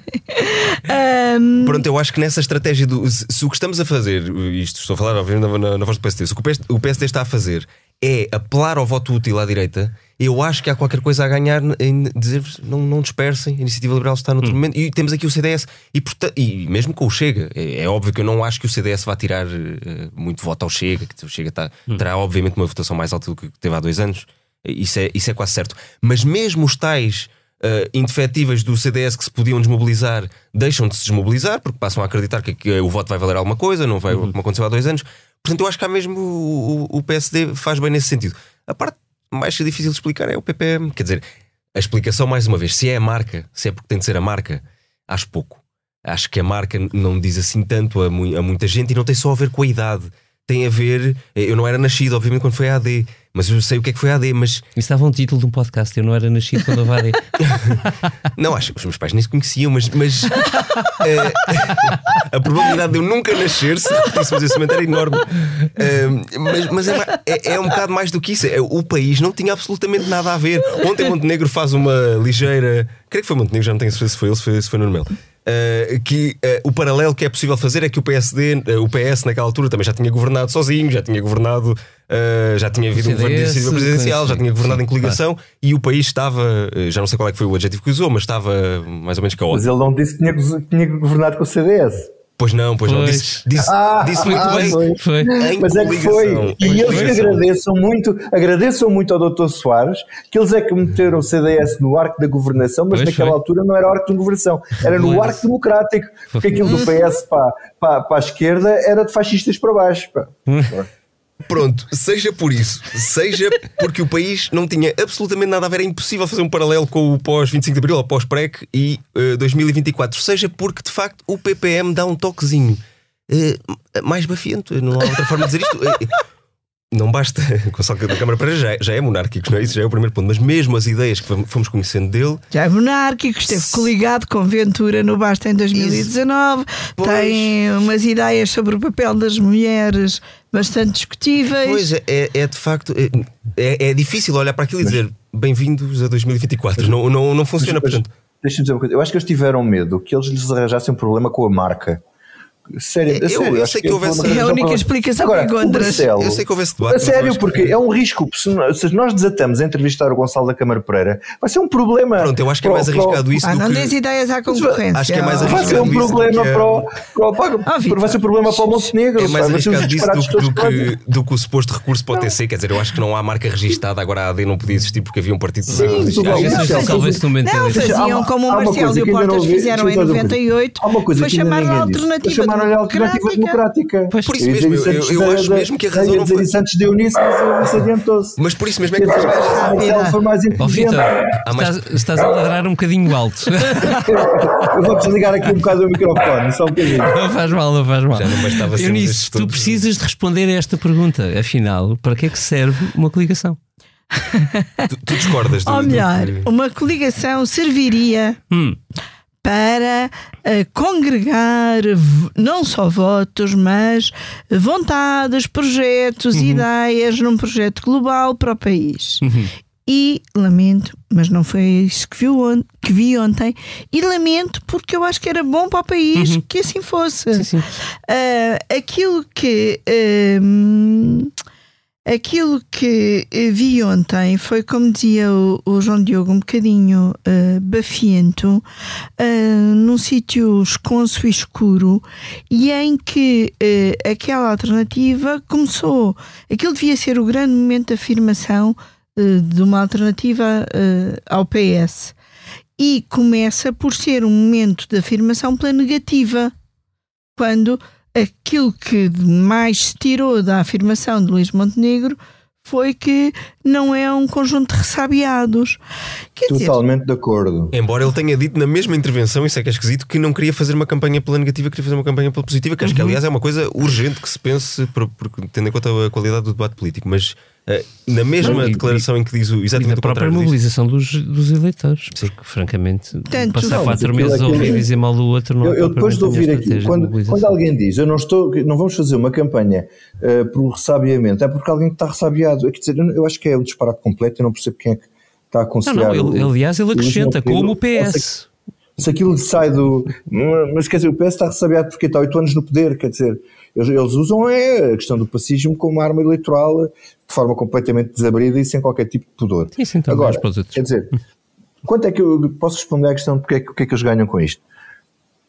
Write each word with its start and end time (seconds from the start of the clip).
Ahm, 0.89 1.65
Pronto, 1.65 1.85
eu 1.85 1.97
acho 1.97 2.13
que 2.13 2.19
nessa 2.19 2.39
estratégia 2.39 2.85
do. 2.85 3.09
Se, 3.09 3.25
se 3.29 3.45
o 3.45 3.49
que 3.49 3.55
estamos 3.55 3.79
a 3.79 3.85
fazer, 3.85 4.23
isto 4.53 4.81
estou 4.81 4.93
a 4.93 4.97
falar, 4.97 5.15
obviamente, 5.15 5.49
na, 5.49 5.57
na, 5.57 5.77
na 5.77 5.85
voz 5.85 5.97
do 5.97 6.01
PSD, 6.01 6.27
se 6.27 6.33
o 6.33 6.35
que 6.35 6.41
o 6.41 6.43
PSD, 6.43 6.65
o 6.69 6.79
PSD 6.79 7.05
está 7.05 7.21
a 7.21 7.25
fazer 7.25 7.67
é 8.03 8.27
apelar 8.31 8.77
ao 8.77 8.85
voto 8.85 9.13
útil 9.13 9.39
à 9.39 9.45
direita, 9.45 9.95
eu 10.19 10.41
acho 10.41 10.61
que 10.61 10.69
há 10.69 10.75
qualquer 10.75 11.01
coisa 11.01 11.23
a 11.23 11.27
ganhar 11.27 11.61
em 11.79 12.03
dizer-vos 12.15 12.59
não, 12.63 12.79
não 12.79 13.01
dispersem, 13.01 13.55
a 13.55 13.61
Iniciativa 13.61 13.93
Liberal 13.93 14.13
está 14.13 14.33
no 14.33 14.41
tormento. 14.41 14.77
E 14.77 14.91
temos 14.91 15.11
aqui 15.11 15.25
o 15.25 15.31
CDS, 15.31 15.65
e, 15.93 16.03
e 16.35 16.67
mesmo 16.67 16.93
com 16.93 17.05
o 17.05 17.09
Chega, 17.09 17.49
é, 17.55 17.81
é 17.81 17.89
óbvio 17.89 18.13
que 18.13 18.21
eu 18.21 18.25
não 18.25 18.43
acho 18.43 18.59
que 18.59 18.65
o 18.65 18.69
CDS 18.69 19.03
vá 19.05 19.15
tirar 19.15 19.45
eh, 19.47 20.09
muito 20.13 20.43
voto 20.43 20.63
ao 20.63 20.69
Chega, 20.69 21.05
que 21.05 21.25
o 21.25 21.29
Chega 21.29 21.49
está, 21.49 21.71
terá, 21.97 22.17
obviamente, 22.17 22.57
uma 22.57 22.65
votação 22.65 22.95
mais 22.95 23.11
alta 23.11 23.27
do 23.27 23.35
que 23.35 23.49
teve 23.59 23.75
há 23.75 23.79
dois 23.79 23.99
anos. 23.99 24.25
Isso 24.67 24.99
é, 24.99 25.09
isso 25.13 25.31
é 25.31 25.33
quase 25.33 25.53
certo. 25.53 25.75
Mas 26.01 26.23
mesmo 26.23 26.65
os 26.65 26.75
tais 26.75 27.29
uh, 27.65 27.89
indefetíveis 27.93 28.63
do 28.63 28.78
CDS 28.78 29.15
que 29.15 29.23
se 29.23 29.32
podiam 29.32 29.60
desmobilizar 29.60 30.30
deixam 30.54 30.88
de 30.88 30.95
se 30.95 31.01
desmobilizar 31.06 31.60
porque 31.60 31.78
passam 31.80 32.04
a 32.04 32.06
acreditar 32.06 32.41
que, 32.41 32.54
que 32.54 32.80
o 32.80 32.89
voto 32.89 33.10
vai 33.10 33.17
valer 33.17 33.36
alguma 33.38 33.56
coisa, 33.56 33.86
não 33.88 33.99
vai 33.99 34.13
como 34.15 34.39
aconteceu 34.39 34.65
há 34.65 34.69
dois 34.69 34.86
anos. 34.88 35.04
Portanto, 35.43 35.62
eu 35.62 35.67
acho 35.67 35.78
que 35.78 35.86
há 35.86 35.89
mesmo 35.89 36.17
o, 36.19 36.84
o- 36.91 36.97
o 36.99 37.04
PSD 37.04 37.54
faz 37.56 37.80
bem 37.80 37.89
nesse 37.91 38.08
sentido. 38.08 38.36
A 38.67 38.73
parte 38.73 38.97
mais 39.32 39.54
difícil 39.54 39.91
de 39.91 39.97
explicar 39.97 40.30
é 40.30 40.38
o 40.38 40.41
PPM. 40.41 40.91
Quer 40.91 41.04
dizer, 41.04 41.23
a 41.75 41.80
explicação, 41.80 42.25
mais 42.25 42.47
uma 42.47 42.58
vez, 42.58 42.75
se 42.75 42.89
é 42.89 42.95
a 42.95 42.99
marca, 42.99 43.45
se 43.54 43.67
é 43.69 43.71
porque 43.71 43.88
tem 43.88 43.99
de 43.99 44.06
ser 44.06 44.15
a 44.17 44.21
marca, 44.21 44.63
acho 45.08 45.28
pouco. 45.30 45.62
Acho 46.04 46.30
que 46.30 46.39
a 46.39 46.43
marca 46.43 46.78
não 46.93 47.19
diz 47.19 47.38
assim 47.38 47.62
tanto 47.63 48.01
a, 48.01 48.10
mu- 48.10 48.38
a 48.38 48.41
muita 48.41 48.65
gente 48.67 48.91
e 48.91 48.95
não 48.95 49.04
tem 49.04 49.13
só 49.15 49.32
a 49.32 49.36
ver 49.36 49.49
com 49.49 49.62
a 49.63 49.67
idade. 49.67 50.06
Tem 50.47 50.65
a 50.65 50.69
ver. 50.69 51.15
Eu 51.36 51.56
não 51.56 51.67
era 51.67 51.78
nascido, 51.78 52.15
obviamente, 52.15 52.41
quando 52.41 52.54
foi 52.54 52.69
a 52.69 52.75
AD, 52.75 53.06
mas 53.35 53.49
eu 53.49 53.61
sei 53.61 53.77
o 53.77 53.81
que 53.81 53.89
é 53.89 53.93
que 53.93 53.99
foi 53.99 54.09
a 54.11 54.15
AD. 54.15 54.31
Mas 54.33 54.51
Isso 54.51 54.63
estava 54.77 55.05
um 55.05 55.11
título 55.11 55.39
de 55.41 55.45
um 55.45 55.51
podcast. 55.51 55.95
Eu 55.97 56.05
não 56.05 56.15
era 56.15 56.29
nascido 56.29 56.63
quando 56.63 56.79
houve 56.79 56.91
AD. 56.93 57.11
Não, 58.37 58.55
acho 58.55 58.71
que 58.71 58.79
os 58.79 58.85
meus 58.85 58.97
pais 58.97 59.11
nem 59.11 59.21
se 59.21 59.27
conheciam, 59.27 59.69
mas, 59.71 59.89
mas 59.89 60.23
eh, 61.05 61.33
a 62.31 62.39
probabilidade 62.39 62.93
de 62.93 62.99
eu 62.99 63.03
nunca 63.03 63.33
nascer 63.35 63.77
se 63.77 63.93
repetíssemos 63.93 64.41
esse 64.43 64.53
momento 64.55 64.71
era 64.73 64.83
enorme. 64.83 65.17
Eh, 65.75 66.07
mas 66.39 66.69
mas 66.71 66.87
é, 66.87 67.21
é- 67.25 67.53
é 67.55 67.59
um 67.59 67.67
bocado 67.67 67.91
mais 67.91 68.09
do 68.09 68.21
que 68.21 68.31
isso. 68.31 68.47
É, 68.47 68.61
o 68.61 68.81
país 68.81 69.19
não 69.19 69.31
tinha 69.33 69.51
absolutamente 69.53 70.07
nada 70.07 70.33
a 70.33 70.37
ver. 70.37 70.61
Ontem 70.85 71.09
Montenegro 71.09 71.49
faz 71.49 71.73
uma 71.73 71.93
ligeira. 72.23 72.87
Creio 73.09 73.21
que 73.23 73.27
foi 73.27 73.35
Montenegro, 73.35 73.63
já 73.65 73.73
não 73.73 73.79
tenho 73.79 73.91
certeza 73.91 74.13
se 74.13 74.17
foi 74.17 74.29
ele, 74.29 74.35
se 74.37 74.43
foi, 74.43 74.61
se 74.61 74.69
foi 74.69 74.79
Nuno 74.79 74.91
Melo. 74.91 75.07
Eh, 75.47 76.01
que 76.03 76.36
eh, 76.41 76.60
o 76.63 76.71
paralelo 76.71 77.13
que 77.13 77.23
é 77.23 77.29
possível 77.29 77.55
fazer 77.55 77.84
é 77.84 77.89
que 77.89 77.99
o 77.99 78.01
PSD, 78.01 78.63
eh, 78.65 78.77
o 78.77 78.89
PS 78.89 79.25
naquela 79.25 79.45
altura 79.45 79.69
também 79.69 79.86
já 79.86 79.93
tinha 79.93 80.10
governado 80.10 80.51
sozinho, 80.51 80.89
já 80.89 81.03
tinha 81.03 81.21
governado, 81.21 81.75
já 82.58 82.69
tinha 82.71 82.89
havido 82.89 83.10
um 83.10 83.13
governo 83.13 83.36
de 83.38 83.69
presidencial, 83.69 84.27
já 84.27 84.36
tinha 84.36 84.51
governado 84.51 84.79
sim, 84.79 84.86
em 84.86 84.88
coligação 84.88 85.38
e 85.62 85.73
o 85.75 85.79
país 85.79 86.08
estava, 86.08 86.69
já 86.89 86.99
não 86.99 87.08
sei 87.08 87.17
qual 87.17 87.29
é 87.29 87.31
que 87.31 87.38
foi 87.38 87.45
o 87.45 87.55
adjetivo 87.55 87.84
que 87.84 87.89
usou, 87.91 88.10
mas 88.10 88.23
estava 88.23 88.51
mais 88.88 89.17
ou 89.19 89.21
menos 89.21 89.34
Mas 89.34 89.36
caótico. 89.36 89.69
ele 89.69 89.77
não 89.77 89.93
disse 89.93 90.13
que 90.13 90.17
tinha, 90.19 90.34
que 90.34 90.67
tinha 90.67 90.86
governado 90.88 91.38
com 91.38 91.43
o 91.43 91.45
CDS. 91.45 91.93
Pois 92.37 92.51
não, 92.51 92.75
pois, 92.75 92.91
não, 92.91 92.99
Pois. 92.99 93.11
disse, 93.11 93.43
disse, 93.47 93.69
Ah, 93.71 94.03
disse 94.05 94.25
muito 94.27 94.41
ah, 94.41 94.55
bem. 94.57 94.69
foi. 94.69 94.97
Foi. 94.97 95.23
Mas 95.61 95.73
é 95.75 95.85
que 95.85 95.97
foi. 95.99 96.55
E 96.59 96.81
eles 96.81 97.01
que 97.15 97.21
agradeçam 97.21 97.73
muito, 97.75 98.17
agradeçam 98.31 98.89
muito 98.89 99.13
ao 99.13 99.29
Dr. 99.29 99.47
Soares, 99.47 99.99
que 100.29 100.37
eles 100.37 100.51
é 100.51 100.59
que 100.59 100.73
meteram 100.73 101.19
o 101.19 101.23
CDS 101.23 101.79
no 101.79 101.97
arco 101.97 102.19
da 102.19 102.27
governação, 102.27 102.83
mas 102.85 102.99
Pois 102.99 103.09
naquela 103.09 103.29
foi. 103.29 103.37
altura 103.39 103.63
não 103.63 103.73
era 103.75 103.89
arco 103.89 104.11
de 104.11 104.17
governação, 104.17 104.61
era 104.83 104.99
no 104.99 105.21
arco 105.21 105.41
democrático. 105.43 106.07
Porque 106.31 106.47
aquilo 106.49 106.67
do 106.67 106.79
PS 106.79 107.21
para, 107.29 107.53
para, 107.79 108.01
para 108.01 108.17
a 108.17 108.19
esquerda 108.19 108.69
era 108.85 109.05
de 109.05 109.13
fascistas 109.13 109.57
para 109.57 109.73
baixo. 109.73 110.09
pá. 110.11 110.27
Pronto, 111.47 111.85
seja 111.91 112.31
por 112.31 112.53
isso, 112.53 112.81
seja 112.95 113.49
porque 113.77 114.01
o 114.01 114.07
país 114.07 114.49
não 114.51 114.65
tinha 114.65 114.93
absolutamente 114.99 115.49
nada 115.49 115.65
a 115.65 115.69
ver, 115.69 115.81
é 115.81 115.83
impossível 115.83 116.25
fazer 116.25 116.41
um 116.41 116.49
paralelo 116.49 116.87
com 116.87 117.13
o 117.13 117.19
pós-25 117.19 117.73
de 117.73 117.77
Abril 117.77 117.97
ou 117.97 118.03
pós-PREC 118.05 118.65
e 118.73 118.99
eh, 119.13 119.35
2024, 119.35 120.19
seja 120.21 120.47
porque 120.47 120.81
de 120.81 120.91
facto 120.91 121.23
o 121.27 121.37
PPM 121.37 121.93
dá 121.93 122.05
um 122.05 122.15
toquezinho 122.15 122.77
eh, 123.29 123.57
mais 124.01 124.25
bafiento, 124.25 124.81
não 124.81 124.93
há 124.93 125.03
outra 125.03 125.25
forma 125.25 125.45
de 125.45 125.57
dizer 125.57 125.61
isto. 125.61 125.87
Eh, 125.87 126.07
não 126.95 127.12
basta, 127.12 127.41
com 127.71 127.84
só 127.84 127.95
que 127.95 128.05
a 128.05 128.15
Câmara 128.15 128.38
para 128.38 128.55
já, 128.55 128.71
é- 128.73 128.77
já 128.81 128.93
é 128.93 129.01
monárquico, 129.01 129.51
não 129.51 129.58
é? 129.58 129.63
Isso 129.63 129.73
já 129.75 129.81
é 129.81 129.86
o 129.86 129.89
primeiro 129.89 130.13
ponto, 130.13 130.27
mas 130.27 130.38
mesmo 130.38 130.75
as 130.77 130.88
ideias 130.88 131.19
que 131.19 131.27
fomos- 131.45 131.67
conhecendo 131.67 132.10
dele, 132.10 132.38
Já 132.49 132.63
é 132.65 132.69
monárquico, 132.69 133.39
esteve 133.39 133.63
coligado 133.71 134.27
com 134.27 134.43
Ventura 134.43 135.03
no 135.03 135.17
Basta 135.17 135.49
em 135.49 135.55
2019, 135.55 136.65
Pois. 136.95 137.10
tem 137.10 137.71
umas 137.77 138.03
ideias 138.05 138.49
sobre 138.49 138.75
o 138.75 138.79
papel 138.79 139.13
das 139.15 139.38
mulheres 139.39 140.21
bastante 140.51 140.93
discutíveis. 140.93 141.69
Pois 141.69 141.91
é, 141.93 142.03
é, 142.08 142.29
é 142.34 142.47
de 142.47 142.58
facto 142.58 142.93
é, 142.97 143.10
é, 143.58 143.89
é 143.89 143.93
difícil 143.93 144.34
olhar 144.36 144.53
para 144.53 144.63
aquilo 144.65 144.81
e 144.81 144.86
dizer 144.86 145.10
bem-vindos 145.34 146.01
a 146.01 146.08
2024. 146.08 146.88
Não, 146.88 147.10
não, 147.10 147.34
não 147.36 147.45
funciona, 147.45 147.79
Mas, 147.84 147.91
portanto. 147.91 148.10
Deixa-me 148.43 148.63
dizer 148.63 148.73
uma 148.73 148.79
coisa. 148.79 148.93
Eu 148.93 149.01
acho 149.01 149.12
que 149.12 149.17
eles 149.17 149.25
tiveram 149.27 149.63
medo 149.63 149.99
que 149.99 150.15
eles 150.15 150.27
lhes 150.27 150.49
arranjassem 150.51 150.93
um 150.93 150.97
problema 150.97 151.29
com 151.31 151.45
a 151.45 151.49
marca. 151.49 152.01
Sério, 152.80 153.19
Eu- 153.21 153.30
sério, 153.30 153.58
eu 153.58 153.67
sei 153.67 153.82
que 153.82 153.88
é 153.88 153.91
um 153.91 153.93
houvesse- 153.93 154.15
problema 154.21 154.39
É 154.41 154.43
a 154.43 154.47
única 154.47 154.73
explicação 154.73 155.25
Agora, 155.25 155.45
que 155.45 155.54
o 155.54 155.62
encontras. 155.62 155.99
Eu 155.99 156.32
sei 156.32 156.43
que 156.43 156.51
houve 156.51 156.63
esse 156.63 156.75
debate. 156.75 156.95
A 156.95 156.99
sério, 156.99 157.32
que- 157.34 157.39
porque 157.39 157.62
é 157.62 157.78
um 157.78 157.89
risco. 157.89 158.28
Se, 158.34 158.49
se 158.73 158.89
nós 158.95 159.13
desatamos 159.13 159.62
a 159.62 159.65
entrevistar 159.65 160.12
o 160.12 160.15
Gonçalo 160.15 160.47
da 160.47 160.54
Câmara 160.56 160.82
Pereira, 160.82 161.21
vai 161.39 161.47
ser 161.49 161.60
um 161.60 161.67
problema. 161.67 162.17
Pronto, 162.17 162.39
eu 162.39 162.49
acho 162.49 162.62
que 162.62 162.67
é 162.67 162.71
o- 162.71 162.73
mais 162.73 162.88
o- 162.88 162.91
arriscado 162.91 163.32
isso 163.32 163.45
Ah, 163.47 163.54
do 163.54 163.60
não 163.60 163.67
que. 163.67 163.73
dês 163.75 163.93
ideias 163.93 164.30
à 164.32 164.41
concorrência. 164.41 164.99
Acho 164.99 165.13
que 165.13 165.19
é 165.19 165.21
mais 165.21 165.39
Vai 165.41 165.49
ser 165.49 165.56
arriscado 165.56 165.84
um 165.84 165.86
isso 165.86 165.93
do 165.93 166.08
problema 166.08 166.41
que 166.41 166.47
é- 166.49 166.54
para 166.54 166.65
o, 166.65 166.82
para, 166.82 167.28
o, 167.30 167.34
para, 167.36 167.75
Ah, 167.75 167.78
Vitor. 167.78 167.99
vai 167.99 168.10
ser 168.10 168.17
um 168.17 168.21
problema 168.21 168.51
para 168.54 168.63
o 168.63 168.67
Montenegro. 168.67 169.23
É 169.23 169.28
mais 169.28 169.49
vai 169.51 169.62
ser 169.62 169.69
arriscado 169.69 169.88
disso 169.88 170.06
disparates 170.08 170.28
do, 170.28 170.54
que 170.54 170.95
que, 171.06 171.23
que 171.23 171.34
o 171.34 171.38
suposto 171.38 171.73
recurso 171.73 172.04
para 172.04 172.15
o 172.15 172.17
TC. 172.17 172.47
Quer 172.47 172.56
dizer, 172.56 172.71
eu 172.71 172.80
acho 172.80 172.93
que 172.93 172.99
não 172.99 173.15
há 173.15 173.21
marca 173.21 173.47
registada. 173.49 174.01
Agora 174.01 174.21
a 174.21 174.30
AD 174.30 174.43
não 174.45 174.58
podia 174.58 174.75
existir 174.75 175.01
porque 175.01 175.19
havia 175.19 175.34
um 175.36 175.39
partido 175.39 175.65
Sim, 175.65 175.84
Não, 175.86 176.06
que- 176.06 176.15
no 177.23 177.30
momento 177.30 177.54
Não, 177.54 177.67
há 177.67 177.71
faziam 177.71 178.08
uma- 178.19 178.25
como 178.25 178.47
o 178.47 178.51
Marcelo 178.51 178.97
e 178.97 179.01
o 179.01 179.06
que 179.06 179.12
Portas 179.12 179.28
não 179.38 179.41
fizeram 179.43 179.84
em 179.84 179.95
deixa 179.95 180.01
eu 180.01 180.06
dizer 180.06 180.13
uma 180.13 180.21
coisa. 180.21 180.23
98, 180.23 180.82
Há 180.84 180.88
uma 180.88 181.01
coisa 181.01 181.19
foi 181.21 181.30
que 181.30 181.36
chamar 181.36 181.63
a 181.63 181.82
alternativa 181.82 182.45
Foi 182.57 182.63
chamar 182.69 182.75
a 182.75 182.79
alternativa 182.79 183.29
democrática. 183.31 184.07
Pois. 184.11 184.25
Por 184.25 184.35
isso 184.35 184.45
Eu 184.49 184.51
mesmo, 184.53 184.69
dizer 184.71 184.95
eu- 184.95 185.11
eu 185.11 185.21
antes 185.23 185.39
acho 185.41 185.49
da- 185.49 185.55
mesmo 185.55 185.77
que 185.77 185.85
a 185.87 185.89
eu 185.89 185.95
razão 185.95 186.15
não 186.15 186.23
dizer 186.23 186.33
foi- 186.35 186.43
isso 186.43 186.57
antes 186.57 186.77
de 186.77 186.83
Eunice, 186.85 187.15
mas 187.19 187.41
não 187.41 187.65
se 187.67 187.75
adiantou-se. 187.77 188.41
Mas 188.41 188.53
por 188.55 188.67
isso 188.67 188.81
mesmo 188.81 188.95
é 188.97 188.99
que 189.01 189.05
dizer, 189.05 189.19
eu 189.19 189.27
Marcelo 189.75 190.05
foi 190.11 190.21
mais 190.21 190.45
inteligente. 190.45 190.95
Estás, 191.47 191.77
estás 191.93 192.19
a 192.19 192.27
ladrar 192.27 192.65
um 192.67 192.71
bocadinho 192.71 193.15
alto. 193.15 193.45
Eu 194.75 194.83
vou 194.83 194.97
desligar 194.97 195.33
aqui 195.33 195.49
um 195.51 195.55
bocado 195.55 195.83
o 195.85 195.87
microfone, 195.89 196.51
só 196.51 196.63
um 196.63 196.67
bocadinho. 196.67 196.97
Não 196.97 197.29
faz 197.29 197.51
mal, 197.51 197.73
não 197.73 197.85
faz 197.85 198.03
mal. 198.03 198.17
Já 198.17 198.27
não 198.27 198.41
bastava 198.41 198.77
sermos 198.77 198.99
Eunice, 199.01 199.31
tu 199.31 199.39
todos. 199.39 199.51
precisas 199.55 199.97
de 199.97 200.03
responder 200.03 200.45
a 200.49 200.53
esta 200.53 200.77
pergunta. 200.77 201.23
Afinal, 201.39 201.97
para 202.01 202.15
que 202.15 202.25
é 202.25 202.29
que 202.29 202.39
serve 202.39 202.87
uma 202.95 203.09
coligação? 203.09 203.57
tu, 204.89 204.97
tu 205.05 205.15
discordas 205.15 205.63
do, 205.63 205.71
Ou 205.73 205.81
do 205.81 205.89
melhor, 205.89 206.25
que- 206.25 206.41
uma 206.49 206.69
coligação 206.69 207.45
serviria 207.45 208.35
Hum, 208.51 208.75
para 209.45 210.10
eh, 210.43 210.65
congregar 210.73 211.84
não 212.36 212.63
só 212.65 212.89
votos, 212.89 213.53
mas 213.53 214.10
vontades, 214.49 215.45
projetos, 215.45 216.36
ideias 216.36 217.19
num 217.19 217.38
projeto 217.38 217.84
global 217.84 218.34
para 218.34 218.53
o 218.53 218.55
país. 218.55 219.19
E 219.88 220.19
lamento, 220.36 220.97
mas 221.13 221.29
não 221.29 221.43
foi 221.43 221.62
isso 221.62 222.10
que, 222.10 222.17
viu 222.17 222.39
on- 222.39 222.63
que 222.81 222.91
vi 222.91 223.15
ontem, 223.19 223.53
e 223.93 224.01
lamento 224.01 224.60
porque 224.65 224.95
eu 224.95 225.03
acho 225.03 225.21
que 225.21 225.29
era 225.29 225.43
bom 225.43 225.69
para 225.69 225.81
o 225.81 225.84
país 225.86 226.39
que 226.49 226.58
assim 226.58 226.81
fosse. 226.81 227.31
sim, 227.36 227.43
sim. 227.43 227.63
Ah, 228.10 228.58
aquilo 228.75 229.23
que 229.36 229.79
hum, 230.41 231.29
aquilo 232.05 232.61
que 232.69 233.27
eh, 233.31 233.49
vi 233.49 233.81
ontem 233.81 234.37
foi 234.37 234.61
como 234.61 234.91
dizia 234.91 235.31
o, 235.31 235.59
o 235.65 235.81
João 235.81 236.03
Diogo 236.03 236.31
um 236.31 236.39
bocadinho 236.39 237.13
ah, 237.25 237.59
bafiento 237.59 238.63
ah, 239.17 239.73
num 239.75 239.97
sítio 239.97 240.61
esconso 240.61 241.25
e 241.25 241.31
escuro 241.31 242.01
e 242.49 242.71
em 242.71 242.95
que 242.95 243.51
eh, 243.59 243.97
aquela 244.09 244.51
alternativa 244.51 245.43
começou. 245.47 246.15
Aquilo 246.51 246.73
devia 246.73 246.95
ser 246.95 247.17
o 247.17 247.25
grande 247.25 247.53
momento 247.53 247.87
de 247.87 247.95
afirmação 247.95 248.75
eh, 249.17 249.39
de 249.41 249.63
uma 249.63 249.81
alternativa 249.81 250.65
ao 251.27 251.45
PS 251.45 252.13
e 252.79 253.03
começa 253.09 253.73
por 253.73 253.93
ser 253.93 254.23
um 254.23 254.29
momento 254.29 254.87
de 254.87 254.97
afirmação 254.97 255.57
pela 255.57 255.73
negativa 255.73 256.51
quando 257.37 257.79
aquilo 258.15 258.71
que 258.71 259.10
mais 259.21 259.88
se 259.88 259.93
tirou 259.99 260.41
da 260.41 260.62
afirmação 260.62 261.23
de 261.23 261.30
Luís 261.30 261.51
Montenegro 261.51 262.17
foi 262.65 262.95
que 262.95 263.32
não 263.63 263.93
é 263.93 264.12
um 264.12 264.28
conjunto 264.28 264.73
de 264.73 264.80
ressabiados. 264.80 265.78
Quer 266.34 266.47
Totalmente 266.47 267.01
dizer, 267.01 267.06
de 267.06 267.13
acordo. 267.13 267.69
Embora 267.71 268.04
ele 268.04 268.12
tenha 268.12 268.36
dito 268.36 268.58
na 268.58 268.65
mesma 268.65 268.95
intervenção, 268.95 269.45
isso 269.45 269.60
é 269.60 269.63
que 269.63 269.69
é 269.69 269.71
esquisito, 269.71 270.08
que 270.08 270.17
não 270.17 270.34
queria 270.34 270.51
fazer 270.51 270.73
uma 270.73 270.86
campanha 270.86 271.21
pela 271.21 271.38
negativa, 271.38 271.69
queria 271.69 271.84
fazer 271.84 271.95
uma 271.95 272.04
campanha 272.04 272.32
pela 272.32 272.43
positiva, 272.43 272.75
que 272.75 272.84
acho 272.84 272.95
que 272.95 273.01
uhum. 273.01 273.08
aliás 273.08 273.23
é 273.23 273.30
uma 273.30 273.39
coisa 273.39 273.69
urgente 273.75 274.19
que 274.19 274.28
se 274.28 274.39
pense, 274.39 274.88
porque, 274.88 275.47
tendo 275.51 275.69
em 275.69 275.71
conta 275.71 275.89
a 276.08 276.10
qualidade 276.10 276.45
do 276.45 276.54
debate 276.54 276.75
político, 276.75 277.08
mas 277.08 277.36
na 278.08 278.23
mesma 278.23 278.54
não, 278.54 278.65
declaração 278.69 279.17
e, 279.17 279.21
em 279.21 279.23
que 279.23 279.32
diz 279.32 279.49
o, 279.49 279.63
exatamente 279.63 279.93
e 279.93 279.95
da 279.95 280.01
própria 280.01 280.30
mobilização 280.30 280.86
dos, 280.86 281.13
dos 281.13 281.51
eleitores, 281.51 282.10
Sim. 282.13 282.28
porque 282.28 282.43
francamente 282.43 283.19
Tanto, 283.23 283.54
passar 283.54 283.78
não, 283.78 283.86
quatro 283.86 284.13
meses 284.13 284.39
a 284.39 284.47
ouvir 284.47 284.71
dizer 284.71 284.95
mal 284.95 285.15
do 285.15 285.23
outro 285.23 285.58
não 285.58 285.65
Eu, 285.65 285.73
eu 285.73 285.89
depois 285.89 286.15
de 286.15 286.23
ouvir 286.23 286.51
aqui, 286.51 286.84
quando, 286.84 287.10
quando 287.25 287.43
alguém 287.45 287.75
diz 287.75 287.97
eu 287.97 288.06
não 288.06 288.17
estou, 288.17 288.54
não 288.63 288.78
vamos 288.78 288.95
fazer 288.95 289.15
uma 289.15 289.32
campanha 289.32 289.88
uh, 290.17 290.45
por 290.51 290.69
ressabiamento, 290.73 291.43
é 291.43 291.47
porque 291.47 291.71
alguém 291.71 291.88
está 291.88 292.06
ressabiado. 292.06 292.71
Quer 292.71 292.80
dizer, 292.80 292.97
eu 292.97 293.25
acho 293.25 293.39
que 293.39 293.49
é 293.49 293.58
um 293.58 293.63
disparate 293.63 293.99
completo, 294.01 294.41
eu 294.41 294.43
não 294.43 294.54
percebo 294.54 294.78
quem 294.78 294.91
é 294.93 294.95
que 294.95 295.06
está 295.47 295.62
a 295.62 295.63
aconselhar. 295.63 296.13
Não, 296.13 296.23
não, 296.23 296.36
ele, 296.36 296.43
aliás, 296.43 296.80
ele 296.80 296.91
acrescenta, 296.91 297.41
como 297.41 297.71
o 297.71 297.75
PS. 297.75 298.47
Se 298.97 299.10
aquilo 299.10 299.38
sai 299.38 299.71
do. 299.71 300.06
Mas 300.73 300.88
quer 300.88 300.97
dizer, 300.97 301.10
o 301.10 301.13
PS 301.13 301.28
está 301.28 301.47
ressabiado 301.47 301.89
porque 301.89 302.06
está 302.06 302.19
oito 302.19 302.38
anos 302.38 302.56
no 302.56 302.63
poder, 302.63 302.97
quer 302.97 303.10
dizer, 303.10 303.39
eles, 303.75 303.89
eles 303.89 304.13
usam 304.13 304.49
é 304.49 304.93
a 304.93 304.95
questão 304.95 305.17
do 305.17 305.27
pacismo 305.27 305.75
como 305.75 305.99
arma 305.99 306.21
eleitoral 306.21 306.88
de 306.88 306.93
forma 307.27 307.55
completamente 307.55 308.13
desabrida 308.13 308.59
e 308.59 308.65
sem 308.65 308.79
qualquer 308.79 309.05
tipo 309.05 309.25
de 309.25 309.31
pudor. 309.35 309.67
Sim, 309.75 309.85
sim, 309.85 310.01
Agora, 310.07 310.39
quer 310.71 310.81
dizer, 310.81 311.09
quanto 311.85 312.07
é 312.07 312.11
que 312.11 312.21
eu 312.21 312.49
posso 312.59 312.77
responder 312.77 313.09
à 313.09 313.13
questão 313.13 313.35
de 313.35 313.41
porque 313.41 313.55
é, 313.55 313.59
que, 313.59 313.73
que 313.73 313.83
é 313.83 313.85
que 313.85 313.93
eles 313.93 314.03
ganham 314.03 314.25
com 314.25 314.39
isto? 314.39 314.61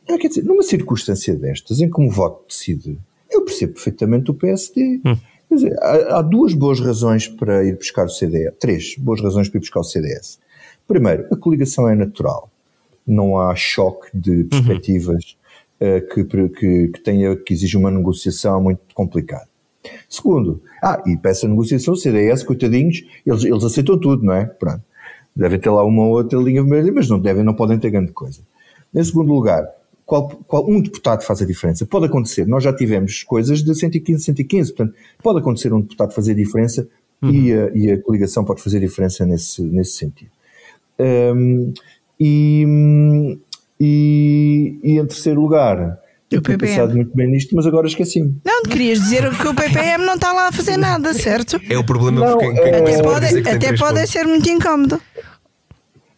É, 0.09 0.19
quer 0.19 0.29
dizer, 0.29 0.45
numa 0.45 0.63
circunstância 0.63 1.35
destas, 1.35 1.81
em 1.81 1.91
que 1.91 2.01
um 2.01 2.09
voto 2.09 2.45
decide, 2.49 2.99
eu 3.31 3.45
percebo 3.45 3.75
perfeitamente 3.75 4.31
o 4.31 4.35
PSD. 4.35 5.01
Hum. 5.05 5.17
Quer 5.49 5.55
dizer, 5.55 5.79
há, 5.81 6.19
há, 6.19 6.23
duas 6.23 6.55
boas 6.55 6.81
razões 6.81 7.29
para 7.29 7.65
ir 7.65 7.77
buscar 7.77 8.07
o 8.07 8.09
CDS, 8.09 8.55
três 8.59 8.97
boas 8.97 9.21
razões 9.21 9.49
para 9.49 9.59
ir 9.59 9.61
buscar 9.61 9.81
o 9.81 9.85
CDS. 9.85 10.39
Primeiro, 10.87 11.27
a 11.33 11.37
coligação 11.37 11.89
é 11.89 11.95
natural. 11.95 12.51
Não 13.07 13.39
há 13.39 13.55
choque 13.55 14.09
de 14.13 14.31
uhum. 14.31 14.49
perspectivas 14.49 15.36
que, 15.79 16.25
que, 16.25 16.49
que, 16.89 17.01
tenha, 17.03 17.37
que 17.37 17.53
exige 17.53 17.77
uma 17.77 17.91
negociação 17.91 18.63
muito 18.63 18.81
complicada. 18.95 19.49
Segundo, 20.09 20.63
ah, 20.83 21.03
e 21.07 21.17
para 21.17 21.31
essa 21.31 21.47
negociação, 21.47 21.95
o 21.95 21.97
CDS, 21.97 22.43
coitadinhos, 22.43 23.05
eles, 23.25 23.45
eles 23.45 23.65
aceitam 23.65 23.99
tudo, 23.99 24.25
não 24.25 24.35
é? 24.35 24.45
Pronto. 24.47 24.83
Devem 25.35 25.59
ter 25.59 25.71
lá 25.71 25.85
uma 25.85 26.05
ou 26.05 26.13
outra 26.13 26.39
linha 26.39 26.63
vermelha, 26.63 26.93
mas 26.93 27.09
não 27.09 27.19
devem, 27.19 27.45
não 27.45 27.55
podem 27.55 27.79
ter 27.79 27.91
grande 27.91 28.13
coisa. 28.13 28.41
Em 28.95 29.05
segundo 29.05 29.33
lugar, 29.33 29.69
qual, 30.07 30.29
qual, 30.47 30.69
um 30.69 30.81
deputado 30.81 31.23
faz 31.23 31.43
a 31.43 31.47
diferença? 31.47 31.85
Pode 31.85 32.07
acontecer, 32.07 32.47
nós 32.47 32.65
já 32.65 32.73
tivemos 32.73 33.23
coisas 33.23 33.63
de 33.63 33.75
115, 33.75 34.25
115, 34.25 34.73
portanto, 34.73 34.97
pode 35.23 35.41
acontecer 35.41 35.73
um 35.73 35.81
deputado 35.81 36.15
fazer 36.15 36.35
diferença 36.35 36.89
uhum. 37.21 37.31
e, 37.31 37.53
a, 37.53 37.71
e, 37.75 37.91
a, 37.91 38.01
coligação 38.01 38.45
pode 38.45 38.63
fazer 38.63 38.81
diferença 38.81 39.27
nesse, 39.27 39.61
nesse 39.63 39.97
sentido. 39.97 40.31
Um, 40.99 41.75
e, 42.19 43.39
e, 43.81 44.79
e, 44.83 44.99
em 44.99 45.07
terceiro 45.07 45.41
lugar, 45.41 45.99
eu 46.31 46.43
tenho 46.43 46.59
pensado 46.59 46.95
muito 46.95 47.15
bem 47.15 47.29
nisto, 47.29 47.55
mas 47.55 47.67
agora 47.67 47.87
esqueci-me. 47.87 48.37
Não, 48.45 48.63
querias 48.63 48.99
dizer 49.01 49.31
que 49.37 49.49
o 49.49 49.55
PPM 49.55 50.05
não 50.05 50.15
está 50.15 50.33
lá 50.33 50.49
a 50.49 50.53
fazer 50.53 50.77
nada, 50.77 51.15
certo? 51.15 51.61
É 51.69 51.79
o 51.79 51.85
problema 51.85 52.21
não, 52.21 52.39
quem, 52.39 52.55
quem 52.55 52.65
é, 52.65 52.79
até 52.79 53.03
pode, 53.03 53.49
até 53.49 53.77
pode 53.77 54.07
ser 54.07 54.25
muito 54.25 54.49
incómodo. 54.49 55.01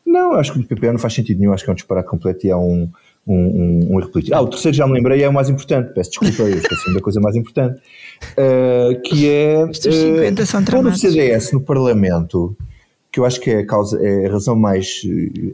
Não, 0.06 0.32
acho 0.32 0.52
que 0.52 0.60
o 0.60 0.64
PPM 0.64 0.94
não 0.94 0.98
faz 0.98 1.12
sentido 1.12 1.38
nenhum, 1.38 1.52
acho 1.52 1.64
que 1.64 1.70
é 1.70 1.72
um 1.72 1.76
disparate 1.76 2.08
completo 2.08 2.46
e 2.46 2.50
é 2.50 2.56
um, 2.56 2.88
um, 3.26 3.34
um, 3.34 3.88
um 3.90 4.00
erro 4.00 4.10
Ah, 4.32 4.40
o 4.40 4.48
terceiro 4.48 4.74
já 4.74 4.86
me 4.86 4.94
lembrei, 4.94 5.22
é 5.22 5.28
o 5.28 5.32
mais 5.32 5.50
importante, 5.50 5.92
peço 5.92 6.10
desculpa, 6.10 6.42
eu 6.44 6.56
esqueci 6.56 6.94
da 6.94 7.00
coisa 7.00 7.20
mais 7.20 7.36
importante, 7.36 7.78
uh, 8.32 9.00
que 9.02 9.28
é 9.28 9.64
uh, 9.64 10.70
quando 10.70 10.88
o 10.88 10.96
CDS 10.96 11.52
no 11.52 11.60
Parlamento 11.60 12.56
que 13.10 13.18
eu 13.18 13.24
acho 13.24 13.40
que 13.40 13.50
é 13.50 13.58
a 13.60 13.66
causa, 13.66 13.98
é 14.02 14.26
a 14.26 14.32
razão 14.32 14.54
mais. 14.54 15.00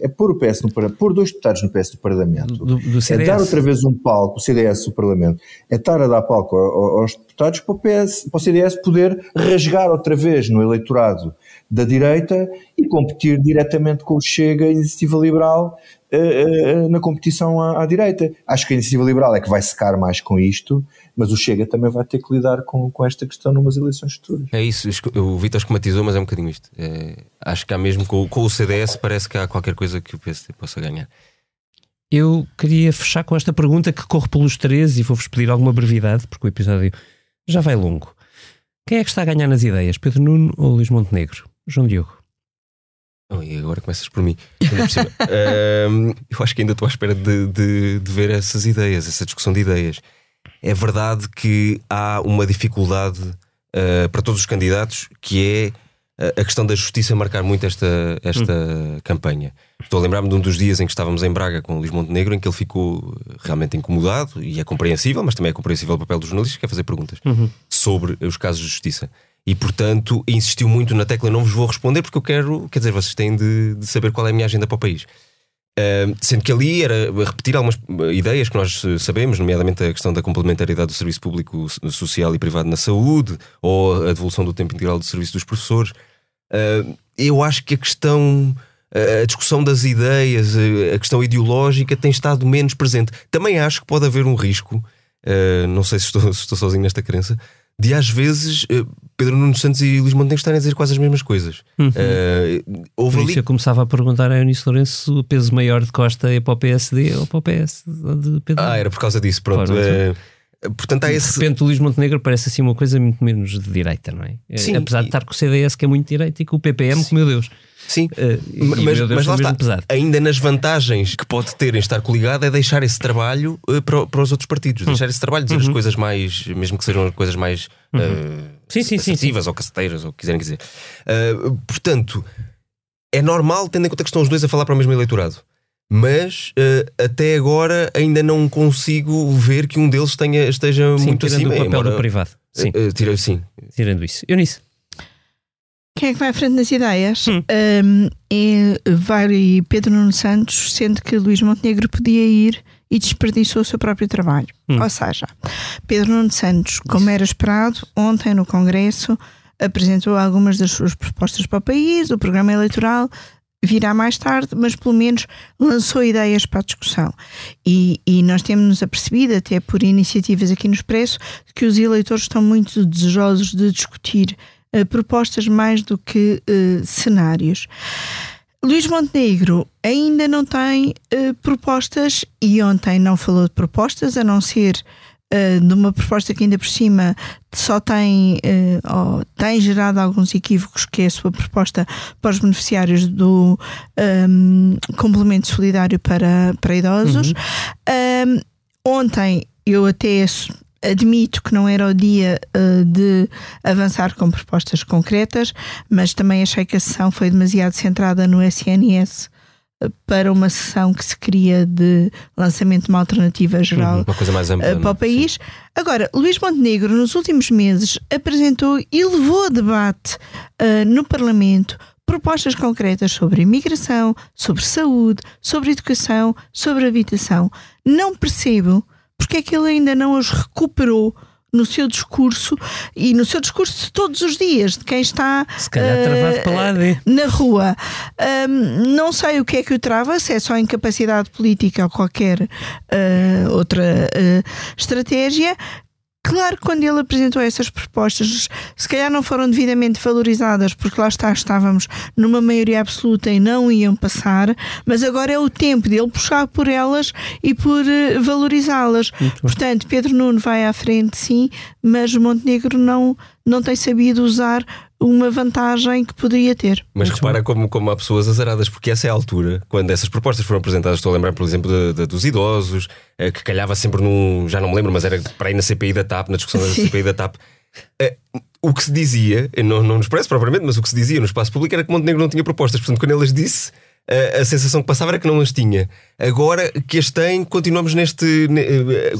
é 0.00 0.08
pôr 0.08 0.32
o 0.32 0.38
PS 0.38 0.62
no 0.62 0.72
pôr 0.72 1.12
dois 1.12 1.30
deputados 1.30 1.62
no 1.62 1.70
PS 1.70 1.90
do 1.90 1.98
Parlamento. 1.98 2.54
Do, 2.64 2.78
do 2.78 2.98
é 3.12 3.24
dar 3.24 3.40
outra 3.40 3.60
vez 3.60 3.84
um 3.84 3.92
palco, 3.92 4.38
o 4.38 4.40
CDS 4.40 4.84
do 4.84 4.92
Parlamento, 4.92 5.40
é 5.70 5.76
estar 5.76 6.00
a 6.02 6.08
dar 6.08 6.22
palco 6.22 6.56
aos 6.56 7.14
deputados 7.14 7.60
para 7.60 7.74
o, 7.74 7.78
PS, 7.78 8.28
para 8.28 8.38
o 8.38 8.40
CDS 8.40 8.76
poder 8.82 9.24
rasgar 9.36 9.90
outra 9.90 10.16
vez 10.16 10.50
no 10.50 10.62
eleitorado 10.62 11.34
da 11.70 11.84
direita 11.84 12.48
e 12.76 12.86
competir 12.86 13.40
diretamente 13.40 14.04
com 14.04 14.16
o 14.16 14.20
Chega 14.20 14.64
e 14.64 14.68
a 14.68 14.72
Iniciativa 14.72 15.16
Liberal 15.18 15.78
uh, 16.16 16.86
uh, 16.86 16.88
na 16.88 17.00
competição 17.00 17.60
à, 17.60 17.82
à, 17.82 17.86
direita. 17.86 18.30
Acho 18.46 18.66
que 18.66 18.74
a 18.74 18.76
Iniciativa 18.76 19.04
Liberal 19.04 19.34
é 19.34 19.40
que 19.40 19.48
vai 19.48 19.60
secar 19.60 19.96
mais 19.96 20.20
com 20.20 20.38
isto, 20.38 20.84
mas 21.16 21.30
o 21.32 21.36
Chega 21.36 21.66
também 21.66 21.90
vai 21.90 22.04
ter 22.04 22.18
que 22.18 22.32
lidar 22.32 22.62
com, 22.62 22.90
com 22.90 23.04
esta 23.04 23.26
questão 23.26 23.52
numas 23.52 23.76
eleições 23.76 24.14
futuras. 24.14 24.48
É 24.52 24.62
isso, 24.62 24.88
o 25.16 25.38
Vitor 25.38 25.58
esquematizou, 25.58 26.04
mas 26.04 26.16
é 26.16 26.18
um 26.18 26.24
bocadinho 26.24 26.48
isto. 26.48 26.70
É, 26.76 27.16
acho 27.44 27.66
que 27.66 27.74
há 27.74 27.78
mesmo 27.78 28.06
com, 28.06 28.28
com 28.28 28.42
o 28.42 28.50
CDS, 28.50 28.96
parece 28.96 29.28
que 29.28 29.38
há 29.38 29.46
qualquer 29.46 29.74
coisa 29.74 30.00
que 30.00 30.14
o 30.14 30.18
PSD 30.18 30.54
possa 30.58 30.80
ganhar. 30.80 31.08
Eu 32.10 32.46
queria 32.56 32.92
fechar 32.92 33.24
com 33.24 33.34
esta 33.34 33.52
pergunta 33.52 33.92
que 33.92 34.06
corre 34.06 34.28
pelos 34.28 34.56
três 34.56 34.98
e 34.98 35.02
vou-vos 35.02 35.26
pedir 35.26 35.50
alguma 35.50 35.72
brevidade, 35.72 36.26
porque 36.28 36.46
o 36.46 36.48
episódio 36.48 36.92
já 37.46 37.60
vai 37.60 37.74
longo. 37.74 38.14
Quem 38.86 38.98
é 38.98 39.04
que 39.04 39.10
está 39.10 39.22
a 39.22 39.24
ganhar 39.24 39.48
nas 39.48 39.62
ideias, 39.62 39.98
Pedro 39.98 40.22
Nuno 40.22 40.52
ou 40.56 40.76
Luís 40.76 40.90
Montenegro? 40.90 41.48
João 41.66 41.86
Diogo. 41.86 42.23
Oh, 43.30 43.42
e 43.42 43.56
agora 43.56 43.80
começas 43.80 44.08
por 44.08 44.22
mim. 44.22 44.36
eu 46.30 46.38
acho 46.40 46.54
que 46.54 46.62
ainda 46.62 46.72
estou 46.72 46.86
à 46.86 46.88
espera 46.88 47.14
de, 47.14 47.46
de, 47.46 48.00
de, 48.00 48.12
ver 48.12 48.30
essas 48.30 48.66
ideias, 48.66 49.08
essa 49.08 49.24
discussão 49.24 49.52
de 49.52 49.60
ideias. 49.60 50.00
É 50.62 50.74
verdade 50.74 51.28
que 51.28 51.80
há 51.88 52.20
uma 52.20 52.46
dificuldade 52.46 53.20
uh, 53.20 54.08
para 54.10 54.22
todos 54.22 54.40
os 54.40 54.46
candidatos 54.46 55.08
que 55.20 55.72
é 55.72 55.84
a 56.16 56.44
questão 56.44 56.64
da 56.64 56.76
justiça 56.76 57.14
marcar 57.16 57.42
muito 57.42 57.66
esta, 57.66 57.86
esta 58.22 58.52
hum. 58.52 59.00
campanha. 59.02 59.52
Estou 59.82 59.98
a 59.98 60.02
lembrar-me 60.02 60.28
de 60.28 60.34
um 60.36 60.40
dos 60.40 60.56
dias 60.56 60.78
em 60.78 60.86
que 60.86 60.92
estávamos 60.92 61.24
em 61.24 61.32
Braga 61.32 61.60
com 61.60 61.74
o 61.74 61.78
Luís 61.78 61.90
Montenegro, 61.90 62.32
em 62.32 62.38
que 62.38 62.46
ele 62.46 62.54
ficou 62.54 63.16
realmente 63.40 63.76
incomodado, 63.76 64.42
e 64.42 64.60
é 64.60 64.64
compreensível, 64.64 65.24
mas 65.24 65.34
também 65.34 65.50
é 65.50 65.52
compreensível 65.52 65.96
o 65.96 65.98
papel 65.98 66.20
dos 66.20 66.28
jornalistas, 66.28 66.56
que 66.56 66.64
é 66.64 66.68
fazer 66.68 66.84
perguntas 66.84 67.18
uhum. 67.24 67.50
sobre 67.68 68.16
os 68.24 68.36
casos 68.36 68.60
de 68.60 68.68
justiça 68.68 69.10
e 69.46 69.54
portanto 69.54 70.24
insistiu 70.26 70.68
muito 70.68 70.94
na 70.94 71.04
tecla. 71.04 71.30
Não 71.30 71.42
vos 71.42 71.52
vou 71.52 71.66
responder 71.66 72.02
porque 72.02 72.16
eu 72.16 72.22
quero, 72.22 72.68
quer 72.70 72.78
dizer, 72.78 72.92
vocês 72.92 73.14
têm 73.14 73.36
de, 73.36 73.74
de 73.74 73.86
saber 73.86 74.10
qual 74.12 74.26
é 74.26 74.30
a 74.30 74.32
minha 74.32 74.46
agenda 74.46 74.66
para 74.66 74.76
o 74.76 74.78
país. 74.78 75.06
Uh, 75.78 76.14
sendo 76.20 76.44
que 76.44 76.52
ali 76.52 76.84
era 76.84 77.10
repetir 77.24 77.56
algumas 77.56 77.76
ideias 78.12 78.48
que 78.48 78.56
nós 78.56 78.80
sabemos, 79.00 79.40
nomeadamente 79.40 79.82
a 79.82 79.92
questão 79.92 80.12
da 80.12 80.22
complementariedade 80.22 80.86
do 80.86 80.92
serviço 80.92 81.20
público, 81.20 81.66
social 81.90 82.32
e 82.32 82.38
privado 82.38 82.68
na 82.68 82.76
saúde, 82.76 83.36
ou 83.60 84.04
a 84.04 84.12
devolução 84.12 84.44
do 84.44 84.54
tempo 84.54 84.72
integral 84.74 84.98
do 84.98 85.04
serviço 85.04 85.32
dos 85.32 85.42
professores. 85.42 85.90
Uh, 86.52 86.96
eu 87.18 87.42
acho 87.42 87.64
que 87.64 87.74
a 87.74 87.76
questão, 87.76 88.54
a 89.22 89.26
discussão 89.26 89.64
das 89.64 89.82
ideias, 89.84 90.54
a 90.94 90.98
questão 90.98 91.24
ideológica 91.24 91.96
tem 91.96 92.10
estado 92.10 92.46
menos 92.46 92.74
presente. 92.74 93.10
Também 93.28 93.58
acho 93.58 93.80
que 93.80 93.86
pode 93.86 94.06
haver 94.06 94.26
um 94.26 94.36
risco, 94.36 94.76
uh, 94.76 95.66
não 95.66 95.82
sei 95.82 95.98
se 95.98 96.06
estou, 96.06 96.22
se 96.32 96.40
estou 96.40 96.56
sozinho 96.56 96.82
nesta 96.84 97.02
crença, 97.02 97.36
de 97.78 97.92
às 97.92 98.08
vezes 98.08 98.66
eh, 98.70 98.84
Pedro 99.16 99.36
Nuno 99.36 99.56
Santos 99.56 99.80
e 99.80 100.00
Luís 100.00 100.12
Montenegro 100.12 100.36
estarem 100.36 100.56
a 100.56 100.60
dizer 100.60 100.74
quase 100.74 100.92
as 100.92 100.98
mesmas 100.98 101.22
coisas. 101.22 101.62
Uhum. 101.78 101.88
Uh, 101.88 102.84
houve 102.96 103.20
ali... 103.20 103.36
eu 103.36 103.44
começava 103.44 103.82
a 103.82 103.86
perguntar 103.86 104.30
a 104.30 104.38
Eunice 104.38 104.62
Lourenço 104.66 105.18
o 105.18 105.24
peso 105.24 105.54
maior 105.54 105.84
de 105.84 105.92
Costa 105.92 106.32
é 106.32 106.40
para 106.40 106.54
o 106.54 106.56
PSD 106.56 107.14
ou 107.16 107.26
para 107.26 107.38
o 107.38 107.42
PS 107.42 107.84
de 107.86 108.40
Pedro 108.40 108.64
Ah, 108.64 108.76
era 108.76 108.90
por 108.90 108.98
causa 108.98 109.20
disso, 109.20 109.42
pronto. 109.42 109.72
Claro, 109.72 110.16
uh, 110.64 110.74
portanto, 110.74 111.04
há 111.04 111.12
esse... 111.12 111.34
De 111.34 111.40
repente 111.40 111.62
o 111.62 111.66
Luís 111.66 111.78
Montenegro 111.78 112.20
parece 112.20 112.48
assim 112.48 112.62
uma 112.62 112.74
coisa 112.74 112.98
muito 112.98 113.22
menos 113.22 113.50
de 113.50 113.70
direita, 113.70 114.12
não 114.12 114.24
é? 114.24 114.36
Sim, 114.56 114.76
Apesar 114.76 115.02
de 115.02 115.08
estar 115.08 115.24
com 115.24 115.32
o 115.32 115.34
CDS 115.34 115.74
que 115.76 115.84
é 115.84 115.88
muito 115.88 116.08
direita 116.08 116.42
e 116.42 116.44
com 116.44 116.56
o 116.56 116.60
PPM, 116.60 117.02
Sim. 117.02 117.14
meu 117.14 117.26
Deus. 117.26 117.50
Sim, 117.86 118.06
uh, 118.06 118.64
mas, 118.82 118.98
Deus, 118.98 119.10
mas 119.10 119.26
lá 119.26 119.34
está. 119.34 119.54
Pesado. 119.54 119.84
Ainda 119.88 120.20
nas 120.20 120.38
vantagens 120.38 121.14
que 121.14 121.24
pode 121.26 121.54
ter 121.56 121.74
em 121.74 121.78
estar 121.78 122.00
coligado 122.00 122.44
é 122.44 122.50
deixar 122.50 122.82
esse 122.82 122.98
trabalho 122.98 123.58
uh, 123.68 123.82
para, 123.82 124.06
para, 124.06 124.22
os 124.22 124.32
outros 124.32 124.46
partidos. 124.46 124.82
Uhum. 124.82 124.92
Deixar 124.92 125.08
esse 125.08 125.20
trabalho, 125.20 125.44
dizer 125.44 125.56
uhum. 125.56 125.62
as 125.62 125.68
coisas 125.68 125.96
mais, 125.96 126.46
mesmo 126.46 126.78
que 126.78 126.84
sejam 126.84 127.10
coisas 127.12 127.36
mais 127.36 127.68
uhum. 127.92 128.00
uh, 128.00 128.44
sim, 128.68 128.82
sim, 128.82 128.96
assertivas 128.96 129.44
sim, 129.44 129.50
ou 129.50 129.54
caceteiras, 129.54 130.04
ou 130.04 130.12
quiserem 130.12 130.40
dizer. 130.40 130.58
Uh, 131.06 131.56
portanto, 131.66 132.24
é 133.12 133.22
normal, 133.22 133.68
tendo 133.68 133.86
em 133.86 133.88
conta 133.88 134.02
que 134.02 134.10
estão 134.10 134.22
os 134.22 134.28
dois 134.28 134.42
a 134.42 134.48
falar 134.48 134.64
para 134.64 134.74
o 134.74 134.78
mesmo 134.78 134.92
eleitorado. 134.92 135.36
Mas 135.92 136.52
até 136.98 137.36
agora 137.36 137.90
ainda 137.94 138.22
não 138.22 138.48
consigo 138.48 139.30
ver 139.32 139.68
que 139.68 139.78
um 139.78 139.88
deles 139.88 140.16
tenha, 140.16 140.48
esteja 140.48 140.96
sim, 140.98 141.08
muito 141.08 141.26
acima. 141.26 141.50
o 141.50 141.52
papel 141.52 141.66
embora, 141.66 141.90
do 141.90 141.96
privado. 141.98 142.30
Sim. 142.54 142.70
Uh, 142.70 142.92
tira, 142.92 143.16
sim. 143.16 143.42
Tirando 143.74 144.04
isso. 144.04 144.24
Eu 144.28 144.36
nisso. 144.36 144.60
Quem 146.04 146.10
é 146.10 146.12
que 146.12 146.20
vai 146.20 146.28
à 146.28 146.32
frente 146.34 146.52
nas 146.52 146.70
ideias? 146.70 147.26
Hum. 147.28 147.42
Um, 147.82 148.10
é, 148.30 148.78
vai 148.94 149.62
Pedro 149.66 149.90
Nuno 149.90 150.12
Santos, 150.12 150.74
sendo 150.74 151.00
que 151.00 151.16
Luís 151.16 151.40
Montenegro 151.40 151.88
podia 151.88 152.26
ir 152.26 152.62
e 152.90 152.98
desperdiçou 152.98 153.62
o 153.62 153.64
seu 153.64 153.78
próprio 153.78 154.06
trabalho. 154.06 154.48
Hum. 154.68 154.82
Ou 154.82 154.90
seja, 154.90 155.26
Pedro 155.86 156.12
Nuno 156.12 156.30
Santos, 156.30 156.78
como 156.80 157.08
era 157.08 157.24
esperado, 157.24 157.80
ontem 157.96 158.34
no 158.34 158.44
Congresso 158.44 159.18
apresentou 159.58 160.18
algumas 160.18 160.58
das 160.58 160.72
suas 160.72 160.94
propostas 160.94 161.46
para 161.46 161.58
o 161.58 161.62
país, 161.62 162.10
o 162.10 162.18
programa 162.18 162.52
eleitoral 162.52 163.08
virá 163.64 163.94
mais 163.94 164.18
tarde, 164.18 164.50
mas 164.54 164.76
pelo 164.76 164.94
menos 164.94 165.26
lançou 165.58 166.04
ideias 166.04 166.44
para 166.44 166.60
a 166.60 166.64
discussão. 166.64 167.14
E, 167.64 167.98
e 168.06 168.22
nós 168.22 168.42
temos-nos 168.42 168.82
apercebido, 168.82 169.34
até 169.34 169.58
por 169.58 169.82
iniciativas 169.82 170.50
aqui 170.50 170.68
no 170.68 170.74
Expresso, 170.74 171.18
que 171.54 171.64
os 171.64 171.78
eleitores 171.78 172.24
estão 172.24 172.42
muito 172.42 172.84
desejosos 172.84 173.54
de 173.54 173.72
discutir 173.72 174.36
propostas 174.88 175.46
mais 175.46 175.82
do 175.82 175.98
que 175.98 176.42
uh, 176.48 176.84
cenários. 176.86 177.66
Luís 178.64 178.86
Montenegro 178.86 179.68
ainda 179.82 180.26
não 180.26 180.42
tem 180.42 180.94
propostas 181.42 182.24
e 182.40 182.62
ontem 182.62 182.98
não 182.98 183.14
falou 183.14 183.44
de 183.44 183.50
propostas, 183.50 184.16
a 184.16 184.24
não 184.24 184.40
ser 184.40 184.82
de 185.60 185.74
uma 185.74 185.92
proposta 185.92 186.32
que 186.32 186.44
ainda 186.44 186.58
por 186.58 186.66
cima 186.66 187.16
só 187.52 187.80
tem, 187.80 188.34
uh, 188.36 189.24
tem 189.36 189.60
gerado 189.60 189.98
alguns 190.00 190.34
equívocos, 190.34 190.86
que 190.86 191.02
é 191.02 191.06
a 191.06 191.10
sua 191.10 191.32
proposta 191.32 191.86
para 192.20 192.30
os 192.30 192.38
beneficiários 192.38 193.06
do 193.06 193.58
um, 194.28 194.76
complemento 194.96 195.48
solidário 195.48 195.98
para, 195.98 196.54
para 196.60 196.76
idosos. 196.76 197.32
Uhum. 197.32 198.40
Um, 198.84 198.98
ontem 198.98 199.42
eu 199.66 199.86
até 199.86 200.24
admito 200.90 201.42
que 201.42 201.54
não 201.54 201.68
era 201.68 201.88
o 201.88 201.94
dia 201.94 202.40
uh, 202.56 202.84
de 202.84 203.28
avançar 203.62 204.14
com 204.14 204.30
propostas 204.30 204.82
concretas, 204.82 205.52
mas 205.88 206.14
também 206.14 206.42
achei 206.42 206.64
que 206.64 206.76
a 206.76 206.80
sessão 206.80 207.10
foi 207.10 207.30
demasiado 207.30 207.72
centrada 207.72 208.26
no 208.26 208.42
SNS 208.42 209.30
para 210.06 210.32
uma 210.32 210.48
sessão 210.48 210.92
que 210.92 211.04
se 211.04 211.18
queria 211.18 211.66
de 211.66 212.10
lançamento 212.36 212.84
de 212.84 212.88
uma 212.90 213.00
alternativa 213.00 213.62
geral 213.62 213.98
uhum, 213.98 214.32
mais 214.32 214.50
ampla, 214.50 214.76
para 214.76 214.90
o 214.90 214.94
país. 214.94 215.32
Sim. 215.32 215.38
Agora, 215.74 216.08
Luís 216.14 216.38
Montenegro, 216.38 216.94
nos 216.94 217.14
últimos 217.14 217.50
meses, 217.50 217.98
apresentou 218.12 218.78
e 218.78 219.04
levou 219.04 219.46
a 219.46 219.48
debate 219.48 220.16
uh, 220.16 220.84
no 220.86 221.04
Parlamento 221.04 221.76
propostas 222.06 222.54
concretas 222.54 223.12
sobre 223.12 223.42
imigração, 223.42 224.14
sobre 224.34 224.62
saúde, 224.62 225.22
sobre 225.40 225.70
educação, 225.70 226.34
sobre 226.52 226.86
habitação. 226.86 227.50
Não 227.84 228.14
percebo 228.14 228.86
porque 229.24 229.38
é 229.38 229.42
que 229.42 229.56
ele 229.56 229.68
ainda 229.68 229.94
não 229.94 230.18
os 230.18 230.30
recuperou 230.30 231.14
no 231.52 231.64
seu 231.64 231.86
discurso 231.86 232.56
e 232.96 233.14
no 233.14 233.24
seu 233.24 233.40
discurso 233.40 233.86
de 233.86 233.92
todos 233.92 234.20
os 234.20 234.36
dias, 234.36 234.76
de 234.76 234.84
quem 234.84 235.00
está 235.00 235.46
Se 235.56 235.70
calhar, 235.70 235.98
uh, 235.98 236.04
travado 236.04 236.42
para 236.42 236.52
lá, 236.52 236.72
na 237.06 237.26
rua. 237.26 237.76
Um, 238.48 238.94
não 238.96 239.12
sei 239.12 239.40
o 239.40 239.44
que 239.44 239.58
é 239.58 239.62
que 239.62 239.72
o 239.72 239.78
trava, 239.78 240.18
se 240.18 240.32
é 240.32 240.40
só 240.40 240.58
incapacidade 240.58 241.30
política 241.30 241.84
ou 241.84 241.90
qualquer 241.90 242.42
uh, 242.42 243.52
outra 243.52 243.82
uh, 243.82 244.50
estratégia. 244.76 245.56
Claro 246.24 246.56
que 246.56 246.62
quando 246.62 246.82
ele 246.82 246.98
apresentou 246.98 247.42
essas 247.42 247.68
propostas, 247.68 248.48
se 248.74 248.88
calhar 248.88 249.10
não 249.10 249.22
foram 249.22 249.48
devidamente 249.48 250.00
valorizadas, 250.02 250.72
porque 250.72 250.98
lá 250.98 251.06
está, 251.06 251.30
estávamos 251.30 251.86
numa 252.16 252.40
maioria 252.40 252.80
absoluta 252.80 253.30
e 253.30 253.38
não 253.38 253.70
iam 253.70 253.94
passar, 253.94 254.56
mas 254.86 255.02
agora 255.02 255.32
é 255.32 255.38
o 255.38 255.50
tempo 255.50 255.86
dele 255.86 256.10
puxar 256.10 256.46
por 256.48 256.66
elas 256.66 257.12
e 257.42 257.52
por 257.52 257.86
eh, 257.86 258.18
valorizá-las. 258.18 259.12
Portanto, 259.42 259.86
Pedro 259.86 260.14
Nuno 260.14 260.38
vai 260.38 260.64
à 260.64 260.72
frente, 260.72 261.14
sim, 261.18 261.50
mas 261.82 262.16
Montenegro 262.16 262.78
não, 262.78 263.14
não 263.44 263.60
tem 263.60 263.76
sabido 263.76 264.24
usar 264.24 264.64
uma 265.04 265.30
vantagem 265.30 266.04
que 266.04 266.14
poderia 266.14 266.54
ter. 266.54 266.84
Mas 266.94 267.08
Muito 267.08 267.20
repara 267.20 267.42
como, 267.42 267.68
como 267.68 267.90
há 267.90 267.96
pessoas 267.96 268.26
azaradas, 268.28 268.68
porque 268.68 268.90
essa 268.90 269.06
é 269.06 269.10
a 269.10 269.12
altura, 269.12 269.62
quando 269.68 269.90
essas 269.90 270.08
propostas 270.08 270.46
foram 270.46 270.58
apresentadas, 270.58 270.98
estou 270.98 271.12
a 271.12 271.14
lembrar, 271.14 271.32
por 271.32 271.44
exemplo, 271.44 271.70
de, 271.70 271.92
de, 271.92 272.06
dos 272.06 272.24
idosos, 272.24 272.88
eh, 273.18 273.30
que 273.30 273.44
calhava 273.44 273.74
sempre 273.74 274.02
num. 274.02 274.48
Já 274.48 274.60
não 274.60 274.68
me 274.68 274.74
lembro, 274.74 274.90
mas 274.92 275.04
era 275.04 275.20
para 275.36 275.50
ir 275.50 275.54
na 275.54 275.62
CPI 275.62 275.92
da 275.92 276.04
TAP, 276.04 276.28
na 276.28 276.36
discussão 276.36 276.60
Sim. 276.60 276.68
da 276.68 276.74
CPI 276.74 277.02
da 277.02 277.14
TAP. 277.14 277.36
Eh, 278.00 278.16
o 278.68 278.72
que 278.72 278.84
se 278.84 278.92
dizia, 278.92 279.50
não, 279.64 279.82
não 279.82 279.98
nos 279.98 280.08
parece 280.08 280.28
propriamente, 280.28 280.64
mas 280.64 280.76
o 280.76 280.82
que 280.82 280.88
se 280.88 280.96
dizia 280.96 281.18
no 281.18 281.26
espaço 281.26 281.52
público 281.52 281.74
era 281.74 281.84
que 281.84 281.90
Montenegro 281.90 282.20
não 282.20 282.28
tinha 282.28 282.42
propostas. 282.42 282.80
Portanto, 282.80 282.98
quando 282.98 283.10
ele 283.10 283.24
as 283.24 283.32
disse, 283.32 283.72
a, 284.08 284.40
a, 284.40 284.44
sensação 284.44 284.80
que 284.80 284.86
passava 284.86 285.12
era 285.12 285.18
que 285.18 285.26
não 285.26 285.40
as 285.40 285.52
tinha. 285.52 285.88
Agora 286.18 286.70
que 286.86 286.98
as 286.98 287.10
tem, 287.10 287.44
continuamos 287.44 287.94
neste 287.94 288.48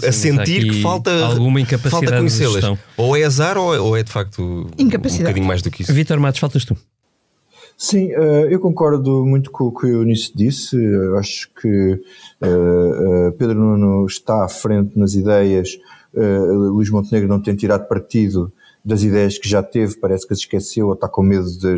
a 0.07 0.13
Sim, 0.13 0.37
sentir 0.37 0.71
que 0.71 0.83
falta 0.83 1.11
alguma 1.25 1.61
incapacidade 1.61 2.07
falta 2.07 2.19
conhecê-las. 2.19 2.79
Ou 2.97 3.17
é 3.17 3.25
azar 3.25 3.57
ou 3.57 3.75
é, 3.75 3.81
ou 3.81 3.97
é 3.97 4.03
de 4.03 4.11
facto 4.11 4.67
incapacidade. 4.79 5.23
um 5.23 5.27
bocadinho 5.27 5.47
mais 5.47 5.63
do 5.63 5.71
que 5.71 5.83
isso. 5.83 5.93
Vitor 5.93 6.19
Matos, 6.19 6.41
faltas 6.41 6.65
tu. 6.65 6.77
Sim, 7.77 8.13
eh, 8.13 8.49
eu 8.51 8.61
concordo 8.61 9.25
muito 9.27 9.51
com 9.51 9.65
o 9.65 9.73
que 9.73 9.87
o 9.87 10.03
Eunice 10.03 10.33
disse. 10.35 10.77
Eu 10.77 11.19
acho 11.19 11.51
que 11.61 12.01
eh, 12.41 12.47
eh, 12.47 13.31
Pedro 13.37 13.59
Nuno 13.59 14.07
está 14.07 14.45
à 14.45 14.49
frente 14.49 14.99
nas 14.99 15.15
ideias. 15.15 15.79
Luís 16.17 16.91
Montenegro 16.91 17.29
não 17.29 17.41
tem 17.41 17.57
tirado 17.57 17.89
partido 17.89 18.53
das 18.85 19.03
ideias 19.03 19.39
que 19.39 19.49
já 19.49 19.63
teve, 19.63 19.97
parece 19.97 20.27
que 20.27 20.35
as 20.35 20.41
esqueceu 20.41 20.89
ou 20.89 20.95
está 20.95 21.09
com 21.09 21.23
medo 21.23 21.51
de 21.59 21.77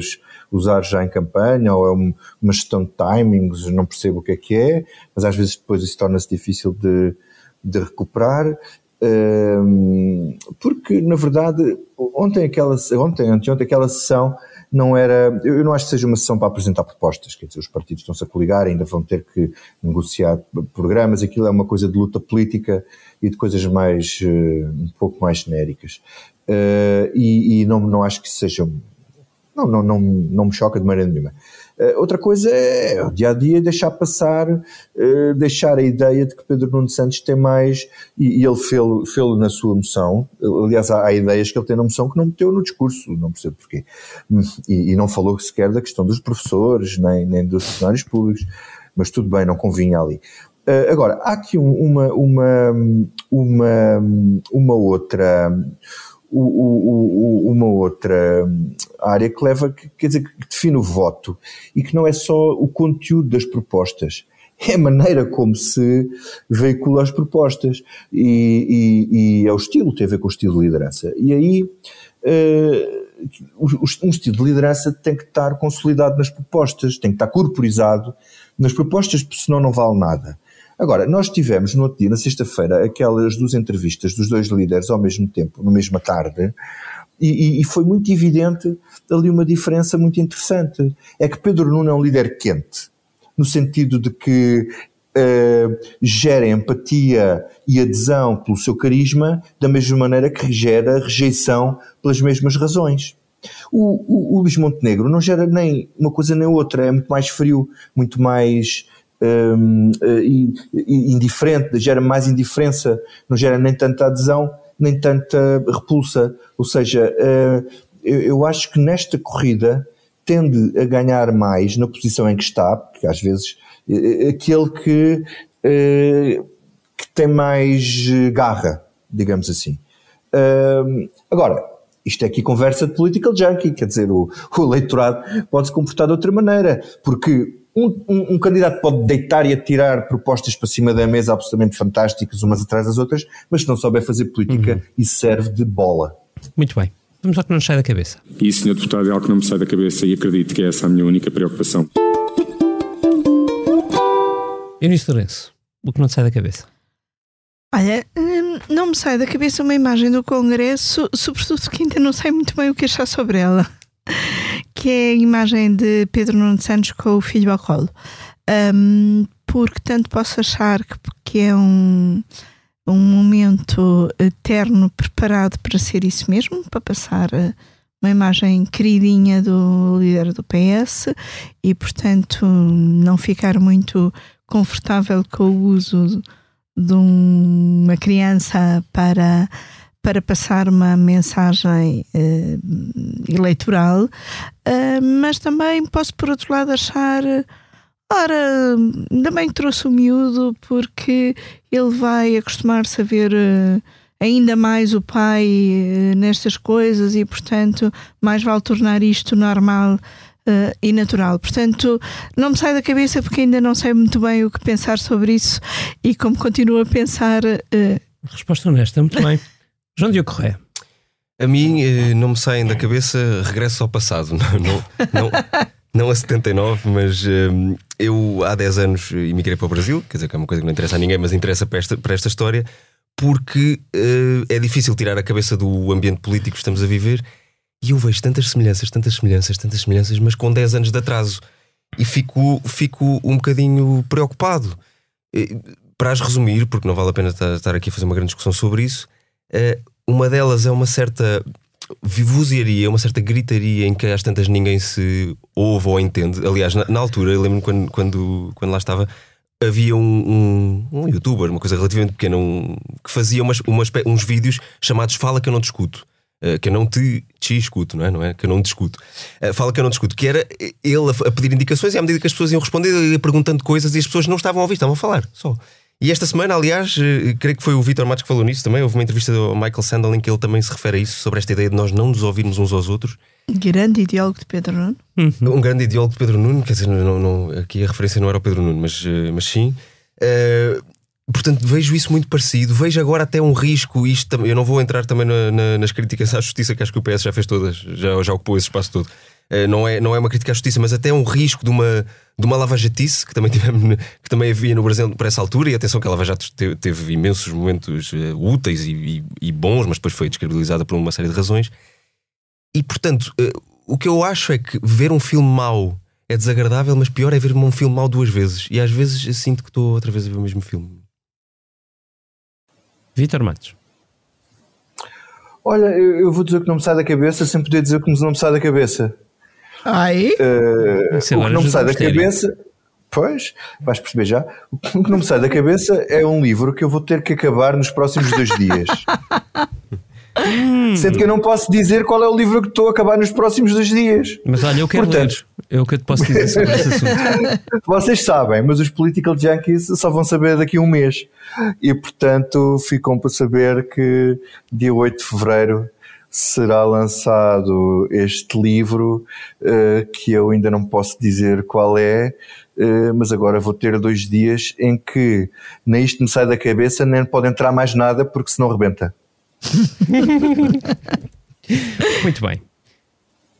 usar 0.50 0.82
já 0.82 1.04
em 1.04 1.08
campanha, 1.08 1.72
ou 1.72 1.86
é 1.86 1.92
um, 1.92 2.12
uma 2.42 2.52
gestão 2.52 2.82
de 2.84 2.90
timings, 2.90 3.66
não 3.66 3.86
percebo 3.86 4.18
o 4.18 4.22
que 4.22 4.32
é 4.32 4.36
que 4.36 4.54
é, 4.56 4.84
mas 5.14 5.24
às 5.24 5.36
vezes 5.36 5.56
depois 5.56 5.82
isso 5.82 5.96
torna-se 5.96 6.28
difícil 6.28 6.72
de, 6.72 7.14
de 7.62 7.78
recuperar. 7.78 8.58
Um, 8.98 10.38
porque 10.58 11.02
na 11.02 11.16
verdade 11.16 11.78
ontem 11.98 12.44
aquela 12.44 12.74
ontem, 12.94 13.30
ontem, 13.30 13.50
ontem 13.50 13.64
aquela 13.64 13.90
sessão 13.90 14.34
não 14.72 14.96
era 14.96 15.38
eu 15.44 15.62
não 15.62 15.74
acho 15.74 15.84
que 15.84 15.90
seja 15.90 16.06
uma 16.06 16.16
sessão 16.16 16.38
para 16.38 16.48
apresentar 16.48 16.82
propostas 16.82 17.34
quer 17.34 17.44
dizer 17.44 17.60
os 17.60 17.68
partidos 17.68 18.00
estão-se 18.00 18.24
a 18.24 18.26
coligar 18.26 18.66
ainda 18.66 18.86
vão 18.86 19.02
ter 19.02 19.22
que 19.22 19.52
negociar 19.82 20.38
programas 20.72 21.22
aquilo 21.22 21.46
é 21.46 21.50
uma 21.50 21.66
coisa 21.66 21.86
de 21.86 21.98
luta 21.98 22.18
política 22.18 22.82
e 23.20 23.28
de 23.28 23.36
coisas 23.36 23.66
mais 23.66 24.18
uh, 24.22 24.66
um 24.66 24.90
pouco 24.98 25.20
mais 25.20 25.40
genéricas 25.40 26.00
uh, 26.48 27.10
e, 27.14 27.62
e, 27.62 27.66
não, 27.66 27.80
não 27.80 28.02
acho 28.02 28.22
que 28.22 28.30
seja 28.30 28.68
não, 29.56 29.66
não, 29.66 29.82
não, 29.82 29.98
não 29.98 30.44
me 30.44 30.52
choca 30.52 30.78
de 30.78 30.84
maneira 30.84 31.10
nenhuma. 31.10 31.32
Uh, 31.78 31.98
outra 31.98 32.18
coisa 32.18 32.50
é 32.50 33.02
o 33.02 33.10
dia 33.10 33.30
a 33.30 33.34
dia 33.34 33.60
deixar 33.60 33.90
passar, 33.90 34.50
uh, 34.50 35.34
deixar 35.34 35.78
a 35.78 35.82
ideia 35.82 36.26
de 36.26 36.36
que 36.36 36.44
Pedro 36.44 36.70
Nuno 36.70 36.88
Santos 36.90 37.20
tem 37.20 37.34
mais, 37.34 37.88
e, 38.18 38.40
e 38.40 38.46
ele 38.46 38.56
fez 38.56 39.38
na 39.38 39.48
sua 39.48 39.74
moção, 39.74 40.28
aliás, 40.64 40.90
há, 40.90 41.06
há, 41.06 41.12
ideias 41.12 41.50
que 41.50 41.58
ele 41.58 41.66
tem 41.66 41.76
na 41.76 41.82
moção 41.82 42.08
que 42.10 42.18
não 42.18 42.26
meteu 42.26 42.52
no 42.52 42.62
discurso, 42.62 43.10
não 43.16 43.32
percebo 43.32 43.56
porquê. 43.56 43.84
E, 44.68 44.92
e 44.92 44.96
não 44.96 45.08
falou 45.08 45.38
sequer 45.38 45.72
da 45.72 45.80
questão 45.80 46.04
dos 46.04 46.20
professores, 46.20 46.98
nem, 46.98 47.24
nem 47.24 47.46
dos 47.46 47.64
funcionários 47.64 48.02
públicos, 48.02 48.46
mas 48.94 49.10
tudo 49.10 49.28
bem, 49.28 49.46
não 49.46 49.56
convinha 49.56 50.00
ali. 50.00 50.20
Uh, 50.66 50.90
agora, 50.90 51.14
há 51.22 51.32
aqui 51.32 51.56
um, 51.56 51.72
uma, 51.72 52.12
uma, 52.12 52.72
uma, 53.30 54.04
uma 54.50 54.74
outra 54.74 55.50
uma 56.30 57.66
outra 57.66 58.48
área 59.00 59.28
que 59.28 59.44
leva, 59.44 59.70
que, 59.70 59.88
quer 59.90 60.06
dizer, 60.08 60.24
que 60.24 60.48
define 60.48 60.76
o 60.76 60.82
voto 60.82 61.36
e 61.74 61.82
que 61.82 61.94
não 61.94 62.06
é 62.06 62.12
só 62.12 62.52
o 62.52 62.68
conteúdo 62.68 63.28
das 63.28 63.44
propostas, 63.44 64.24
é 64.58 64.74
a 64.74 64.78
maneira 64.78 65.26
como 65.26 65.54
se 65.54 66.08
veicula 66.48 67.02
as 67.02 67.10
propostas 67.10 67.82
e, 68.12 69.06
e, 69.10 69.42
e 69.42 69.46
é 69.46 69.52
o 69.52 69.56
estilo, 69.56 69.94
tem 69.94 70.06
a 70.06 70.10
ver 70.10 70.18
com 70.18 70.28
o 70.28 70.30
estilo 70.30 70.58
de 70.58 70.66
liderança. 70.66 71.12
E 71.16 71.32
aí 71.32 71.62
uh, 71.62 73.06
um 74.02 74.08
estilo 74.08 74.36
de 74.36 74.42
liderança 74.42 74.92
tem 74.92 75.16
que 75.16 75.24
estar 75.24 75.58
consolidado 75.58 76.16
nas 76.16 76.30
propostas, 76.30 76.98
tem 76.98 77.10
que 77.10 77.16
estar 77.16 77.28
corporizado 77.28 78.14
nas 78.58 78.72
propostas, 78.72 79.22
porque 79.22 79.42
senão 79.42 79.60
não 79.60 79.72
vale 79.72 79.98
nada. 79.98 80.38
Agora, 80.78 81.06
nós 81.06 81.30
tivemos 81.30 81.74
no 81.74 81.84
outro 81.84 81.98
dia, 81.98 82.10
na 82.10 82.16
sexta-feira, 82.16 82.84
aquelas 82.84 83.36
duas 83.36 83.54
entrevistas 83.54 84.14
dos 84.14 84.28
dois 84.28 84.48
líderes 84.48 84.90
ao 84.90 85.00
mesmo 85.00 85.26
tempo, 85.26 85.62
na 85.62 85.70
mesma 85.70 85.98
tarde, 85.98 86.52
e, 87.18 87.60
e, 87.60 87.64
foi 87.64 87.82
muito 87.82 88.12
evidente 88.12 88.76
ali 89.10 89.30
uma 89.30 89.44
diferença 89.44 89.96
muito 89.96 90.20
interessante. 90.20 90.94
É 91.18 91.26
que 91.26 91.38
Pedro 91.38 91.70
Nuno 91.70 91.88
é 91.88 91.94
um 91.94 92.02
líder 92.02 92.36
quente, 92.36 92.90
no 93.38 93.44
sentido 93.44 93.98
de 93.98 94.10
que 94.10 94.68
uh, 95.16 95.76
gera 96.02 96.46
empatia 96.46 97.42
e 97.66 97.80
adesão 97.80 98.36
pelo 98.36 98.58
seu 98.58 98.76
carisma, 98.76 99.42
da 99.58 99.66
mesma 99.66 99.96
maneira 99.96 100.28
que 100.28 100.52
gera 100.52 100.98
rejeição 100.98 101.78
pelas 102.02 102.20
mesmas 102.20 102.54
razões. 102.56 103.16
O, 103.72 104.34
o, 104.34 104.36
o 104.36 104.42
Luís 104.42 104.56
Montenegro 104.56 105.08
não 105.08 105.20
gera 105.20 105.46
nem 105.46 105.88
uma 105.98 106.10
coisa 106.10 106.34
nem 106.34 106.46
outra, 106.46 106.86
é 106.86 106.92
muito 106.92 107.08
mais 107.08 107.28
frio, 107.28 107.68
muito 107.94 108.20
mais 108.20 108.86
um, 109.20 109.90
indiferente, 110.86 111.78
gera 111.78 112.00
mais 112.00 112.26
indiferença, 112.26 113.00
não 113.28 113.36
gera 113.36 113.58
nem 113.58 113.74
tanta 113.74 114.06
adesão, 114.06 114.50
nem 114.78 114.98
tanta 114.98 115.64
repulsa. 115.72 116.34
Ou 116.58 116.64
seja, 116.64 117.14
uh, 117.18 117.66
eu, 118.02 118.44
acho 118.44 118.72
que 118.72 118.78
nesta 118.78 119.18
corrida 119.18 119.86
tende 120.24 120.78
a 120.78 120.84
ganhar 120.84 121.32
mais 121.32 121.76
na 121.76 121.86
posição 121.86 122.28
em 122.28 122.36
que 122.36 122.44
está, 122.44 122.76
porque 122.76 123.06
às 123.06 123.20
vezes 123.20 123.56
aquele 124.28 124.68
que, 124.70 125.22
que 125.62 127.08
tem 127.14 127.28
mais 127.28 128.08
garra, 128.32 128.84
digamos 129.08 129.48
assim. 129.48 129.78
Agora, 131.30 131.64
isto 132.06 132.24
é 132.24 132.26
aqui 132.26 132.40
conversa 132.40 132.86
de 132.86 132.94
political 132.94 133.36
junkie, 133.36 133.72
quer 133.72 133.86
dizer, 133.86 134.10
o, 134.10 134.30
o 134.56 134.64
eleitorado 134.64 135.46
pode 135.50 135.66
se 135.66 135.72
comportar 135.72 136.06
de 136.06 136.12
outra 136.12 136.30
maneira, 136.30 136.80
porque 137.02 137.58
um, 137.76 138.04
um, 138.08 138.34
um, 138.34 138.38
candidato 138.38 138.80
pode 138.80 139.04
deitar 139.04 139.44
e 139.44 139.52
atirar 139.52 140.08
propostas 140.08 140.56
para 140.56 140.66
cima 140.66 140.94
da 140.94 141.06
mesa 141.06 141.34
absolutamente 141.34 141.76
fantásticas, 141.76 142.42
umas 142.42 142.62
atrás 142.62 142.86
das 142.86 142.96
outras, 142.96 143.26
mas 143.50 143.62
se 143.62 143.68
não 143.68 143.76
souber 143.76 144.02
fazer 144.02 144.26
política, 144.26 144.76
uhum. 144.76 144.82
isso 144.96 145.18
serve 145.18 145.50
de 145.50 145.64
bola. 145.64 146.16
Muito 146.56 146.74
bem. 146.74 146.90
Vamos 147.22 147.36
ao 147.36 147.44
que 147.44 147.50
não 147.50 147.56
nos 147.56 147.64
sai 147.64 147.76
da 147.76 147.82
cabeça. 147.82 148.18
E, 148.40 148.52
Sr. 148.52 148.74
Deputado, 148.74 149.08
é 149.08 149.12
algo 149.12 149.22
que 149.22 149.28
não 149.28 149.36
me 149.36 149.44
sai 149.44 149.58
da 149.58 149.66
cabeça 149.66 150.06
e 150.06 150.14
acredito 150.14 150.54
que 150.54 150.62
é 150.62 150.68
essa 150.68 150.86
a 150.86 150.88
minha 150.88 151.04
única 151.04 151.30
preocupação. 151.30 151.88
Eunice 154.80 155.10
Lourenço, 155.10 155.52
o 155.84 155.92
que 155.92 156.00
não 156.00 156.06
te 156.06 156.14
sai 156.14 156.24
da 156.24 156.30
cabeça? 156.30 156.66
Olha, 157.74 158.06
hum, 158.16 158.58
não 158.70 158.86
me 158.86 158.96
sai 158.96 159.18
da 159.18 159.26
cabeça 159.26 159.62
uma 159.62 159.74
imagem 159.74 160.10
do 160.10 160.22
Congresso, 160.22 161.10
sobretudo 161.14 161.68
que 161.68 161.82
ainda 161.82 161.98
não 161.98 162.12
sei 162.12 162.30
muito 162.30 162.54
bem 162.54 162.70
o 162.70 162.74
que 162.74 162.84
achar 162.84 163.06
sobre 163.06 163.38
ela, 163.38 163.66
que 164.76 164.90
é 164.90 165.10
a 165.12 165.14
imagem 165.14 165.74
de 165.74 166.06
Pedro 166.12 166.36
Nuno 166.36 166.60
Santos 166.60 166.92
com 166.92 167.16
o 167.16 167.20
filho 167.20 167.50
ao 167.50 167.58
colo. 167.58 167.88
Um, 168.74 169.26
porque 169.46 169.80
tanto 169.82 170.10
posso 170.10 170.38
achar 170.38 170.84
que, 170.84 170.96
que 171.24 171.38
é 171.40 171.56
um, 171.56 172.22
um 172.86 172.98
momento 172.98 174.08
eterno 174.18 174.90
preparado 174.90 175.58
para 175.60 175.78
ser 175.78 176.04
isso 176.04 176.30
mesmo, 176.30 176.62
para 176.70 176.80
passar 176.80 177.32
eh, 177.32 177.54
uma 178.02 178.10
imagem 178.10 178.66
queridinha 178.66 179.40
do 179.42 179.98
líder 179.98 180.32
do 180.34 180.44
PS 180.44 181.08
e, 181.64 181.74
portanto, 181.74 182.44
não 182.44 183.16
ficar 183.16 183.58
muito 183.58 184.12
confortável 184.46 185.24
com 185.30 185.44
o 185.44 185.62
uso 185.64 186.22
de 186.76 186.92
uma 186.92 187.96
criança 187.96 188.84
para, 188.92 189.48
para 190.06 190.22
passar 190.22 190.68
uma 190.68 190.96
mensagem 190.96 192.06
uh, 192.14 193.28
eleitoral, 193.28 194.04
uh, 194.04 195.02
mas 195.20 195.40
também 195.40 195.84
posso, 195.84 196.14
por 196.14 196.30
outro 196.30 196.52
lado, 196.52 196.70
achar. 196.70 197.24
Ora, 198.12 198.76
ainda 199.10 199.32
bem 199.32 199.48
que 199.48 199.54
trouxe 199.54 199.88
o 199.88 199.90
miúdo 199.90 200.54
porque 200.60 201.34
ele 201.72 201.90
vai 201.90 202.36
acostumar-se 202.36 203.00
a 203.00 203.04
ver 203.04 203.32
uh, 203.32 203.82
ainda 204.20 204.54
mais 204.54 204.94
o 204.94 205.00
pai 205.00 205.44
nestas 206.16 206.56
coisas 206.56 207.16
e, 207.16 207.24
portanto, 207.24 207.92
mais 208.22 208.44
vale 208.44 208.60
tornar 208.60 209.02
isto 209.02 209.34
normal 209.34 209.94
uh, 209.96 210.72
e 210.80 210.92
natural. 210.92 211.36
Portanto, 211.40 212.00
não 212.36 212.50
me 212.50 212.56
sai 212.56 212.74
da 212.74 212.80
cabeça 212.80 213.20
porque 213.20 213.40
ainda 213.40 213.60
não 213.60 213.74
sei 213.74 213.92
muito 213.92 214.20
bem 214.20 214.44
o 214.44 214.52
que 214.52 214.60
pensar 214.60 215.00
sobre 215.00 215.34
isso 215.34 215.58
e 216.04 216.14
como 216.14 216.38
continuo 216.38 216.80
a 216.80 216.86
pensar. 216.86 217.44
Uh... 217.44 218.00
Resposta 218.22 218.68
honesta, 218.68 219.00
muito 219.00 219.20
bem. 219.20 219.40
João 219.98 220.10
Diogo 220.10 220.32
Correia. 220.32 220.58
A 221.40 221.46
mim 221.46 221.82
eh, 221.82 222.14
não 222.14 222.30
me 222.30 222.36
saem 222.36 222.66
da 222.66 222.74
cabeça 222.76 223.18
regresso 223.44 223.82
ao 223.82 223.88
passado. 223.88 224.36
Não, 224.36 224.58
não, 224.58 224.82
não, 225.12 225.30
não 225.94 226.10
a 226.10 226.14
79, 226.14 226.88
mas 226.88 227.24
eu 227.98 228.44
há 228.44 228.54
10 228.54 228.78
anos 228.78 229.10
emigrei 229.12 229.56
para 229.56 229.66
o 229.66 229.68
Brasil, 229.68 230.04
quer 230.08 230.18
dizer 230.18 230.28
que 230.28 230.36
é 230.36 230.38
uma 230.38 230.46
coisa 230.46 230.60
que 230.60 230.66
não 230.66 230.72
interessa 230.72 230.96
a 230.96 230.98
ninguém, 230.98 231.16
mas 231.16 231.32
interessa 231.32 231.64
para 231.64 231.78
esta, 231.78 231.96
para 231.96 232.12
esta 232.12 232.28
história, 232.28 232.64
porque 233.16 233.80
é 234.50 234.58
difícil 234.58 234.94
tirar 234.94 235.16
a 235.16 235.22
cabeça 235.22 235.56
do 235.56 235.90
ambiente 235.90 236.20
político 236.20 236.50
que 236.50 236.58
estamos 236.58 236.82
a 236.82 236.86
viver 236.86 237.24
e 237.82 237.90
eu 237.90 237.98
vejo 237.98 238.20
tantas 238.20 238.50
semelhanças, 238.50 238.90
tantas 238.90 239.14
semelhanças, 239.14 239.56
tantas 239.56 239.80
semelhanças, 239.82 240.18
mas 240.18 240.34
com 240.34 240.52
10 240.52 240.74
anos 240.74 240.90
de 240.90 240.98
atraso. 240.98 241.40
E 241.98 242.04
fico, 242.04 242.60
fico 242.66 243.20
um 243.24 243.36
bocadinho 243.36 244.04
preocupado. 244.08 244.76
Para 245.96 246.12
as 246.12 246.20
resumir, 246.20 246.66
porque 246.66 246.86
não 246.86 246.94
vale 246.94 247.10
a 247.10 247.12
pena 247.12 247.28
estar 247.28 247.74
aqui 247.74 247.88
a 247.88 247.92
fazer 247.92 248.04
uma 248.04 248.14
grande 248.14 248.28
discussão 248.28 248.52
sobre 248.52 248.82
isso, 248.82 249.08
eh, 249.08 249.15
uma 250.06 250.28
delas 250.28 250.66
é 250.66 250.70
uma 250.70 250.86
certa 250.86 251.44
vivuziaria, 252.02 252.88
uma 252.88 252.98
certa 252.98 253.20
gritaria 253.20 253.86
em 253.86 253.94
que 253.94 254.06
às 254.06 254.22
tantas 254.22 254.48
ninguém 254.48 254.78
se 254.78 255.36
ouve 255.54 255.88
ou 255.88 256.00
entende. 256.00 256.44
Aliás, 256.46 256.74
na, 256.74 256.84
na 256.88 257.00
altura, 257.00 257.32
eu 257.32 257.40
lembro-me 257.40 257.62
quando, 257.62 257.90
quando, 257.90 258.52
quando 258.54 258.70
lá 258.70 258.78
estava, 258.78 259.08
havia 259.62 259.94
um, 259.94 260.00
um, 260.00 260.88
um 260.92 261.08
youtuber, 261.08 261.50
uma 261.50 261.60
coisa 261.60 261.76
relativamente 261.76 262.12
pequena, 262.12 262.36
um, 262.36 262.76
que 263.04 263.10
fazia 263.10 263.42
umas, 263.42 263.60
umas, 263.66 263.90
uns 264.04 264.24
vídeos 264.24 264.58
chamados 264.80 265.14
Fala 265.14 265.40
que 265.40 265.48
eu 265.48 265.52
não 265.52 265.60
discuto. 265.60 266.06
Uh, 266.42 266.58
que 266.60 266.68
eu 266.68 266.72
não 266.72 266.86
te, 266.86 267.24
te 267.40 267.56
escuto, 267.56 267.96
não 267.96 268.04
é? 268.04 268.10
não 268.10 268.22
é? 268.22 268.34
Que 268.34 268.44
eu 268.44 268.50
não 268.50 268.60
discuto. 268.60 268.98
Uh, 269.40 269.54
fala 269.54 269.72
que 269.72 269.80
eu 269.80 269.82
não 269.82 269.88
discuto. 269.88 270.14
Que 270.14 270.28
era 270.28 270.46
ele 270.84 271.10
a, 271.10 271.28
a, 271.28 271.32
pedir 271.32 271.52
indicações 271.52 271.94
e 271.94 271.98
à 271.98 272.02
medida 272.02 272.20
que 272.20 272.26
as 272.26 272.32
pessoas 272.32 272.52
iam 272.52 272.60
responder, 272.60 272.90
ele 272.90 273.12
ia 273.12 273.18
perguntando 273.18 273.64
coisas 273.64 273.94
e 273.94 273.98
as 273.98 274.06
pessoas 274.06 274.26
não 274.26 274.36
estavam 274.36 274.60
a 274.60 274.64
ouvir, 274.64 274.74
estavam 274.74 274.92
a 274.92 274.96
falar 274.96 275.26
só. 275.32 275.56
E 276.00 276.10
esta 276.10 276.26
semana, 276.26 276.54
aliás, 276.54 276.96
uh, 276.96 277.36
creio 277.38 277.56
que 277.56 277.62
foi 277.62 277.74
o 277.74 277.82
Vitor 277.82 278.04
Matos 278.04 278.22
que 278.22 278.28
falou 278.28 278.44
nisso 278.44 278.62
também. 278.62 278.82
Houve 278.82 278.94
uma 278.96 279.02
entrevista 279.02 279.32
do 279.32 279.54
Michael 279.54 279.82
Sandel 279.82 280.14
em 280.14 280.20
que 280.20 280.28
ele 280.28 280.38
também 280.38 280.60
se 280.60 280.70
refere 280.70 280.98
a 280.98 281.00
isso, 281.00 281.18
sobre 281.18 281.38
esta 281.38 281.52
ideia 281.52 281.70
de 281.70 281.76
nós 281.76 281.92
não 281.92 282.08
nos 282.08 282.22
ouvirmos 282.22 282.58
uns 282.58 282.72
aos 282.72 282.88
outros. 282.88 283.16
Grande 283.50 284.02
ideólogo 284.02 284.38
de 284.38 284.46
Pedro 284.46 284.74
Nuno. 284.74 284.96
Uhum. 285.16 285.56
Um 285.56 285.60
grande 285.60 285.84
ideólogo 285.84 286.12
de 286.12 286.18
Pedro 286.18 286.36
Nuno, 286.38 286.62
quer 286.62 286.72
dizer, 286.74 286.88
não, 286.88 287.18
não, 287.18 287.50
aqui 287.58 287.82
a 287.82 287.86
referência 287.86 288.20
não 288.20 288.28
era 288.28 288.38
o 288.38 288.40
Pedro 288.40 288.60
Nuno, 288.60 288.80
mas, 288.80 289.04
mas 289.32 289.44
sim. 289.44 289.74
Uh, 290.20 290.84
Portanto, 291.32 291.66
vejo 291.66 291.94
isso 291.94 292.12
muito 292.12 292.28
parecido. 292.28 292.72
Vejo 292.72 293.00
agora 293.00 293.24
até 293.24 293.42
um 293.42 293.52
risco. 293.52 294.06
Isto, 294.06 294.46
eu 294.46 294.54
não 294.54 294.64
vou 294.64 294.80
entrar 294.80 295.04
também 295.04 295.26
na, 295.26 295.50
na, 295.50 295.78
nas 295.78 295.90
críticas 295.90 296.32
à 296.34 296.40
justiça, 296.40 296.74
que 296.74 296.82
acho 296.82 296.92
que 296.92 296.98
o 296.98 297.02
PS 297.02 297.22
já 297.22 297.32
fez 297.32 297.46
todas, 297.46 297.76
já, 297.76 298.22
já 298.22 298.32
ocupou 298.32 298.56
esse 298.56 298.66
espaço 298.66 298.92
todo. 298.92 299.08
Uh, 299.52 299.68
não, 299.68 299.86
é, 299.86 300.00
não 300.00 300.14
é 300.14 300.18
uma 300.18 300.28
crítica 300.28 300.50
à 300.50 300.54
justiça, 300.54 300.80
mas 300.80 300.92
até 300.92 301.12
um 301.12 301.22
risco 301.22 301.64
de 301.64 301.70
uma, 301.70 302.04
de 302.38 302.46
uma 302.46 302.56
lava-jatice 302.56 303.24
que 303.24 303.32
também, 303.32 303.50
tivemos, 303.50 303.96
que 304.22 304.28
também 304.28 304.50
havia 304.50 304.74
no 304.74 304.82
Brasil 304.82 305.08
por 305.10 305.26
essa 305.26 305.40
altura. 305.40 305.70
E 305.70 305.74
atenção 305.74 306.00
que 306.00 306.06
a 306.06 306.10
lava-jato 306.10 306.52
teve, 306.54 306.74
teve, 306.76 307.12
imensos 307.12 307.52
momentos 307.52 308.12
uh, 308.12 308.36
úteis 308.36 308.84
e, 308.84 308.92
e, 308.92 309.24
e, 309.40 309.52
bons, 309.52 309.86
mas 309.86 309.98
depois 309.98 310.14
foi 310.14 310.28
descredibilizada 310.28 310.84
por 310.84 310.96
uma 310.96 311.12
série 311.12 311.28
de 311.28 311.34
razões. 311.34 311.70
E 312.74 312.82
portanto, 312.82 313.32
uh, 313.40 313.62
o 313.86 313.96
que 313.96 314.08
eu 314.08 314.24
acho 314.24 314.52
é 314.52 314.58
que 314.58 314.80
ver 314.82 315.12
um 315.12 315.20
filme 315.20 315.48
mau 315.48 315.98
é 316.28 316.36
desagradável, 316.36 316.96
mas 316.96 317.08
pior 317.08 317.32
é 317.32 317.38
ver 317.38 317.52
um 317.52 317.70
filme 317.70 317.94
mau 317.94 318.08
duas 318.08 318.28
vezes. 318.28 318.66
E 318.70 318.80
às 318.80 318.90
vezes 318.90 319.24
eu 319.26 319.34
sinto 319.34 319.62
que 319.62 319.70
estou 319.70 319.92
outra 319.92 320.10
vez 320.10 320.26
a 320.26 320.30
ver 320.30 320.36
o 320.36 320.40
mesmo 320.40 320.60
filme. 320.60 321.00
Vitor 323.14 323.42
Matos. 323.42 323.76
Olha, 325.64 325.86
eu, 325.86 326.30
vou 326.30 326.44
dizer 326.44 326.60
que 326.60 326.68
não 326.68 326.76
me 326.76 326.82
sai 326.82 326.94
da 326.94 327.02
cabeça 327.02 327.44
sem 327.46 327.62
poder 327.62 327.82
dizer 327.82 328.00
que 328.00 328.12
não 328.20 328.30
me 328.30 328.36
sai 328.36 328.52
da 328.52 328.60
cabeça. 328.60 329.16
Ai? 329.86 330.30
Uh, 330.40 331.16
o 331.16 331.46
que 331.46 331.52
não 331.52 331.62
me 331.62 331.70
sai 331.70 331.84
da 331.84 331.94
cabeça. 331.94 332.56
Pois, 333.08 333.54
vais 333.80 334.00
perceber 334.00 334.24
já. 334.24 334.44
O 334.70 335.02
que 335.02 335.10
não 335.10 335.18
me 335.18 335.24
sai 335.24 335.40
da 335.40 335.48
cabeça 335.48 336.04
é 336.08 336.26
um 336.26 336.42
livro 336.42 336.74
que 336.74 336.84
eu 336.84 336.88
vou 336.88 337.00
ter 337.00 337.22
que 337.22 337.32
acabar 337.32 337.76
nos 337.76 337.90
próximos 337.90 338.30
dois 338.30 338.48
dias. 338.58 338.88
Hum. 340.46 340.94
Sendo 340.96 341.16
que 341.16 341.24
eu 341.24 341.28
não 341.28 341.38
posso 341.38 341.70
dizer 341.70 342.04
qual 342.04 342.22
é 342.22 342.28
o 342.28 342.36
livro 342.36 342.60
que 342.60 342.68
estou 342.68 342.88
a 342.88 342.90
acabar 342.90 343.16
nos 343.16 343.30
próximos 343.30 343.72
dois 343.72 343.88
dias. 343.88 344.38
Mas 344.44 344.62
olha, 344.64 344.80
eu 344.80 344.88
quero 344.88 345.06
Portanto, 345.06 345.46
ler. 345.70 345.78
É 345.78 345.80
o 345.80 345.86
que 345.86 345.94
eu 345.94 345.98
te 345.98 346.04
posso 346.04 346.26
dizer 346.26 346.46
sobre 346.48 346.74
esse 346.74 346.88
assunto. 346.88 347.60
Vocês 347.86 348.22
sabem, 348.22 348.62
mas 348.62 348.78
os 348.78 348.90
political 348.90 349.36
junkies 349.38 349.86
só 349.86 350.10
vão 350.10 350.24
saber 350.24 350.56
daqui 350.56 350.76
a 350.76 350.80
um 350.80 350.86
mês. 350.86 351.26
E 351.80 351.94
portanto 351.94 352.76
ficam 352.86 353.18
para 353.18 353.30
saber 353.30 353.88
que 353.88 354.38
dia 354.70 354.92
8 354.92 355.16
de 355.16 355.24
fevereiro 355.24 355.88
será 356.36 356.84
lançado 356.84 358.06
este 358.10 358.60
livro 358.60 359.24
uh, 359.62 360.06
que 360.12 360.32
eu 360.32 360.50
ainda 360.50 360.70
não 360.70 360.84
posso 360.84 361.18
dizer 361.18 361.64
qual 361.64 361.96
é, 361.96 362.34
uh, 362.76 363.14
mas 363.14 363.32
agora 363.32 363.58
vou 363.58 363.72
ter 363.72 363.98
dois 363.98 364.28
dias 364.28 364.74
em 364.78 364.98
que 364.98 365.48
nem 365.86 366.04
isto 366.04 366.22
me 366.22 366.28
sai 366.28 366.46
da 366.46 366.58
cabeça, 366.58 367.06
nem 367.06 367.24
pode 367.24 367.48
entrar 367.48 367.72
mais 367.72 367.94
nada 367.94 368.22
porque 368.22 368.50
senão 368.50 368.68
rebenta. 368.68 369.14
Muito 372.22 372.46
bem. 372.46 372.60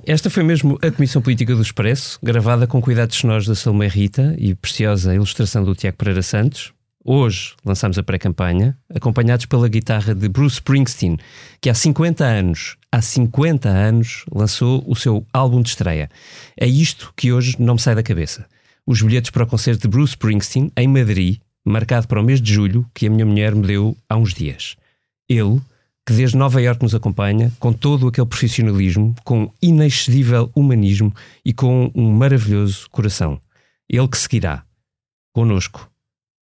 Esta 0.05 0.29
foi 0.29 0.43
mesmo 0.43 0.79
a 0.83 0.91
Comissão 0.91 1.23
Política 1.23 1.55
do 1.55 1.63
Expresso, 1.63 2.19
gravada 2.23 2.67
com 2.67 2.83
cuidados 2.83 3.17
sonoros 3.17 3.47
da 3.47 3.55
Salomé 3.55 3.89
Rita 3.89 4.37
e 4.39 4.55
preciosa 4.55 5.15
ilustração 5.15 5.65
do 5.65 5.75
Tiago 5.75 5.97
Pereira 5.97 6.21
Santos. 6.21 6.76
Hoje 7.09 7.55
lançamos 7.65 7.97
a 7.99 8.03
pré-campanha, 8.03 8.77
acompanhados 8.93 9.47
pela 9.47 9.69
guitarra 9.69 10.13
de 10.13 10.29
Bruce 10.29 10.55
Springsteen, 10.55 11.17
que 11.61 11.71
há 11.71 11.75
50 11.75 12.25
anos, 12.25 12.77
há 12.91 13.01
50 13.01 13.69
anos, 13.69 14.25
lançou 14.29 14.83
o 14.85 14.97
seu 14.97 15.25
álbum 15.33 15.63
de 15.63 15.69
estreia. 15.69 16.11
É 16.57 16.67
isto 16.67 17.15
que 17.17 17.33
hoje 17.33 17.55
não 17.61 17.75
me 17.75 17.81
sai 17.81 17.95
da 17.95 18.03
cabeça. 18.03 18.45
Os 18.85 19.01
bilhetes 19.01 19.31
para 19.31 19.45
o 19.45 19.47
concerto 19.47 19.83
de 19.83 19.89
Bruce 19.89 20.15
Springsteen, 20.15 20.73
em 20.77 20.89
Madrid, 20.89 21.39
marcado 21.65 22.09
para 22.09 22.21
o 22.21 22.25
mês 22.25 22.43
de 22.43 22.53
julho, 22.53 22.85
que 22.93 23.07
a 23.07 23.11
minha 23.11 23.25
mulher 23.25 23.55
me 23.55 23.65
deu 23.65 23.97
há 24.09 24.17
uns 24.17 24.35
dias. 24.35 24.75
Ele 25.29 25.61
que 26.05 26.13
desde 26.13 26.37
Nova 26.37 26.61
Iorque 26.61 26.83
nos 26.83 26.95
acompanha, 26.95 27.53
com 27.61 27.73
todo 27.73 28.09
aquele 28.09 28.27
profissionalismo, 28.27 29.15
com 29.25 29.53
inexcedível 29.63 30.51
humanismo 30.57 31.15
e 31.45 31.53
com 31.53 31.89
um 31.95 32.11
maravilhoso 32.11 32.91
coração. 32.91 33.41
Ele 33.89 34.09
que 34.09 34.19
seguirá 34.19 34.65
conosco. 35.33 35.89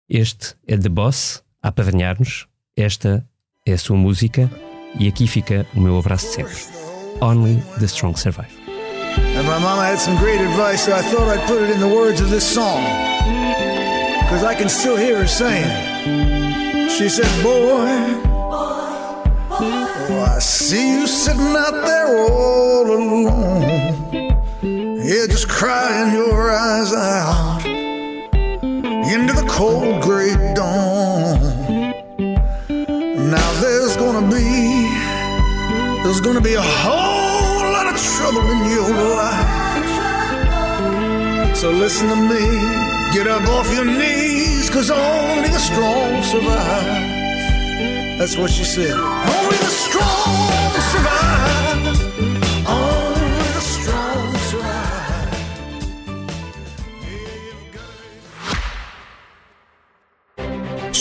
Este 0.08 0.54
é 0.68 0.76
The 0.76 0.88
Boss, 0.88 1.42
a 1.60 1.68
apadrinhar-nos. 1.68 2.46
Esta 2.76 3.26
é 3.66 3.72
a 3.72 3.78
sua 3.78 3.96
música 3.96 4.48
e 4.98 5.08
aqui 5.08 5.26
fica 5.26 5.66
o 5.74 5.80
meu 5.80 5.98
abraço 5.98 6.26
de 6.26 6.32
sempre. 6.34 6.54
Only 7.20 7.60
the 7.80 7.86
strong 7.86 8.16
survive. 8.16 8.52
And 9.36 9.42
my 9.44 9.58
mama 9.58 9.82
had 9.84 9.98
some 9.98 10.16
great 10.18 10.40
advice, 10.40 10.84
so 10.84 10.92
I 10.92 11.02
thought 11.02 11.28
I'd 11.28 11.46
put 11.48 11.60
it 11.62 11.74
in 11.74 11.80
the 11.80 11.88
words 11.88 12.20
of 12.20 12.30
this 12.30 12.44
song. 12.44 12.82
Because 14.22 14.44
I 14.44 14.54
can 14.54 14.68
still 14.68 14.96
hear 14.96 15.18
her 15.18 15.26
saying, 15.26 15.66
She 16.90 17.08
said, 17.08 17.26
Boy, 17.42 18.22
Oh, 19.58 20.24
I 20.36 20.38
see 20.38 21.00
you 21.00 21.06
sitting 21.06 21.56
out 21.56 21.84
there 21.84 22.30
all 22.30 22.86
alone. 22.86 23.62
Yeah, 24.62 25.26
just 25.26 25.48
crying 25.48 26.14
your 26.14 26.50
eyes 26.52 26.92
out 26.92 27.75
into 29.12 29.32
the 29.32 29.46
cold 29.48 30.02
gray 30.02 30.34
dawn. 30.54 31.40
Now 33.30 33.52
there's 33.60 33.96
gonna 33.96 34.26
be, 34.28 34.88
there's 36.02 36.20
gonna 36.20 36.40
be 36.40 36.54
a 36.54 36.62
whole 36.62 37.72
lot 37.72 37.86
of 37.86 37.96
trouble 38.00 38.42
in 38.50 38.70
your 38.70 38.90
life. 39.16 39.86
So 41.56 41.70
listen 41.70 42.08
to 42.08 42.16
me, 42.16 42.44
get 43.14 43.26
up 43.26 43.46
off 43.48 43.72
your 43.72 43.84
knees, 43.84 44.68
cause 44.70 44.90
only 44.90 45.48
the 45.48 45.58
strong 45.58 46.22
survive. 46.22 47.16
That's 48.18 48.36
what 48.36 48.50
she 48.50 48.64
said. 48.64 48.92
Only 48.92 49.55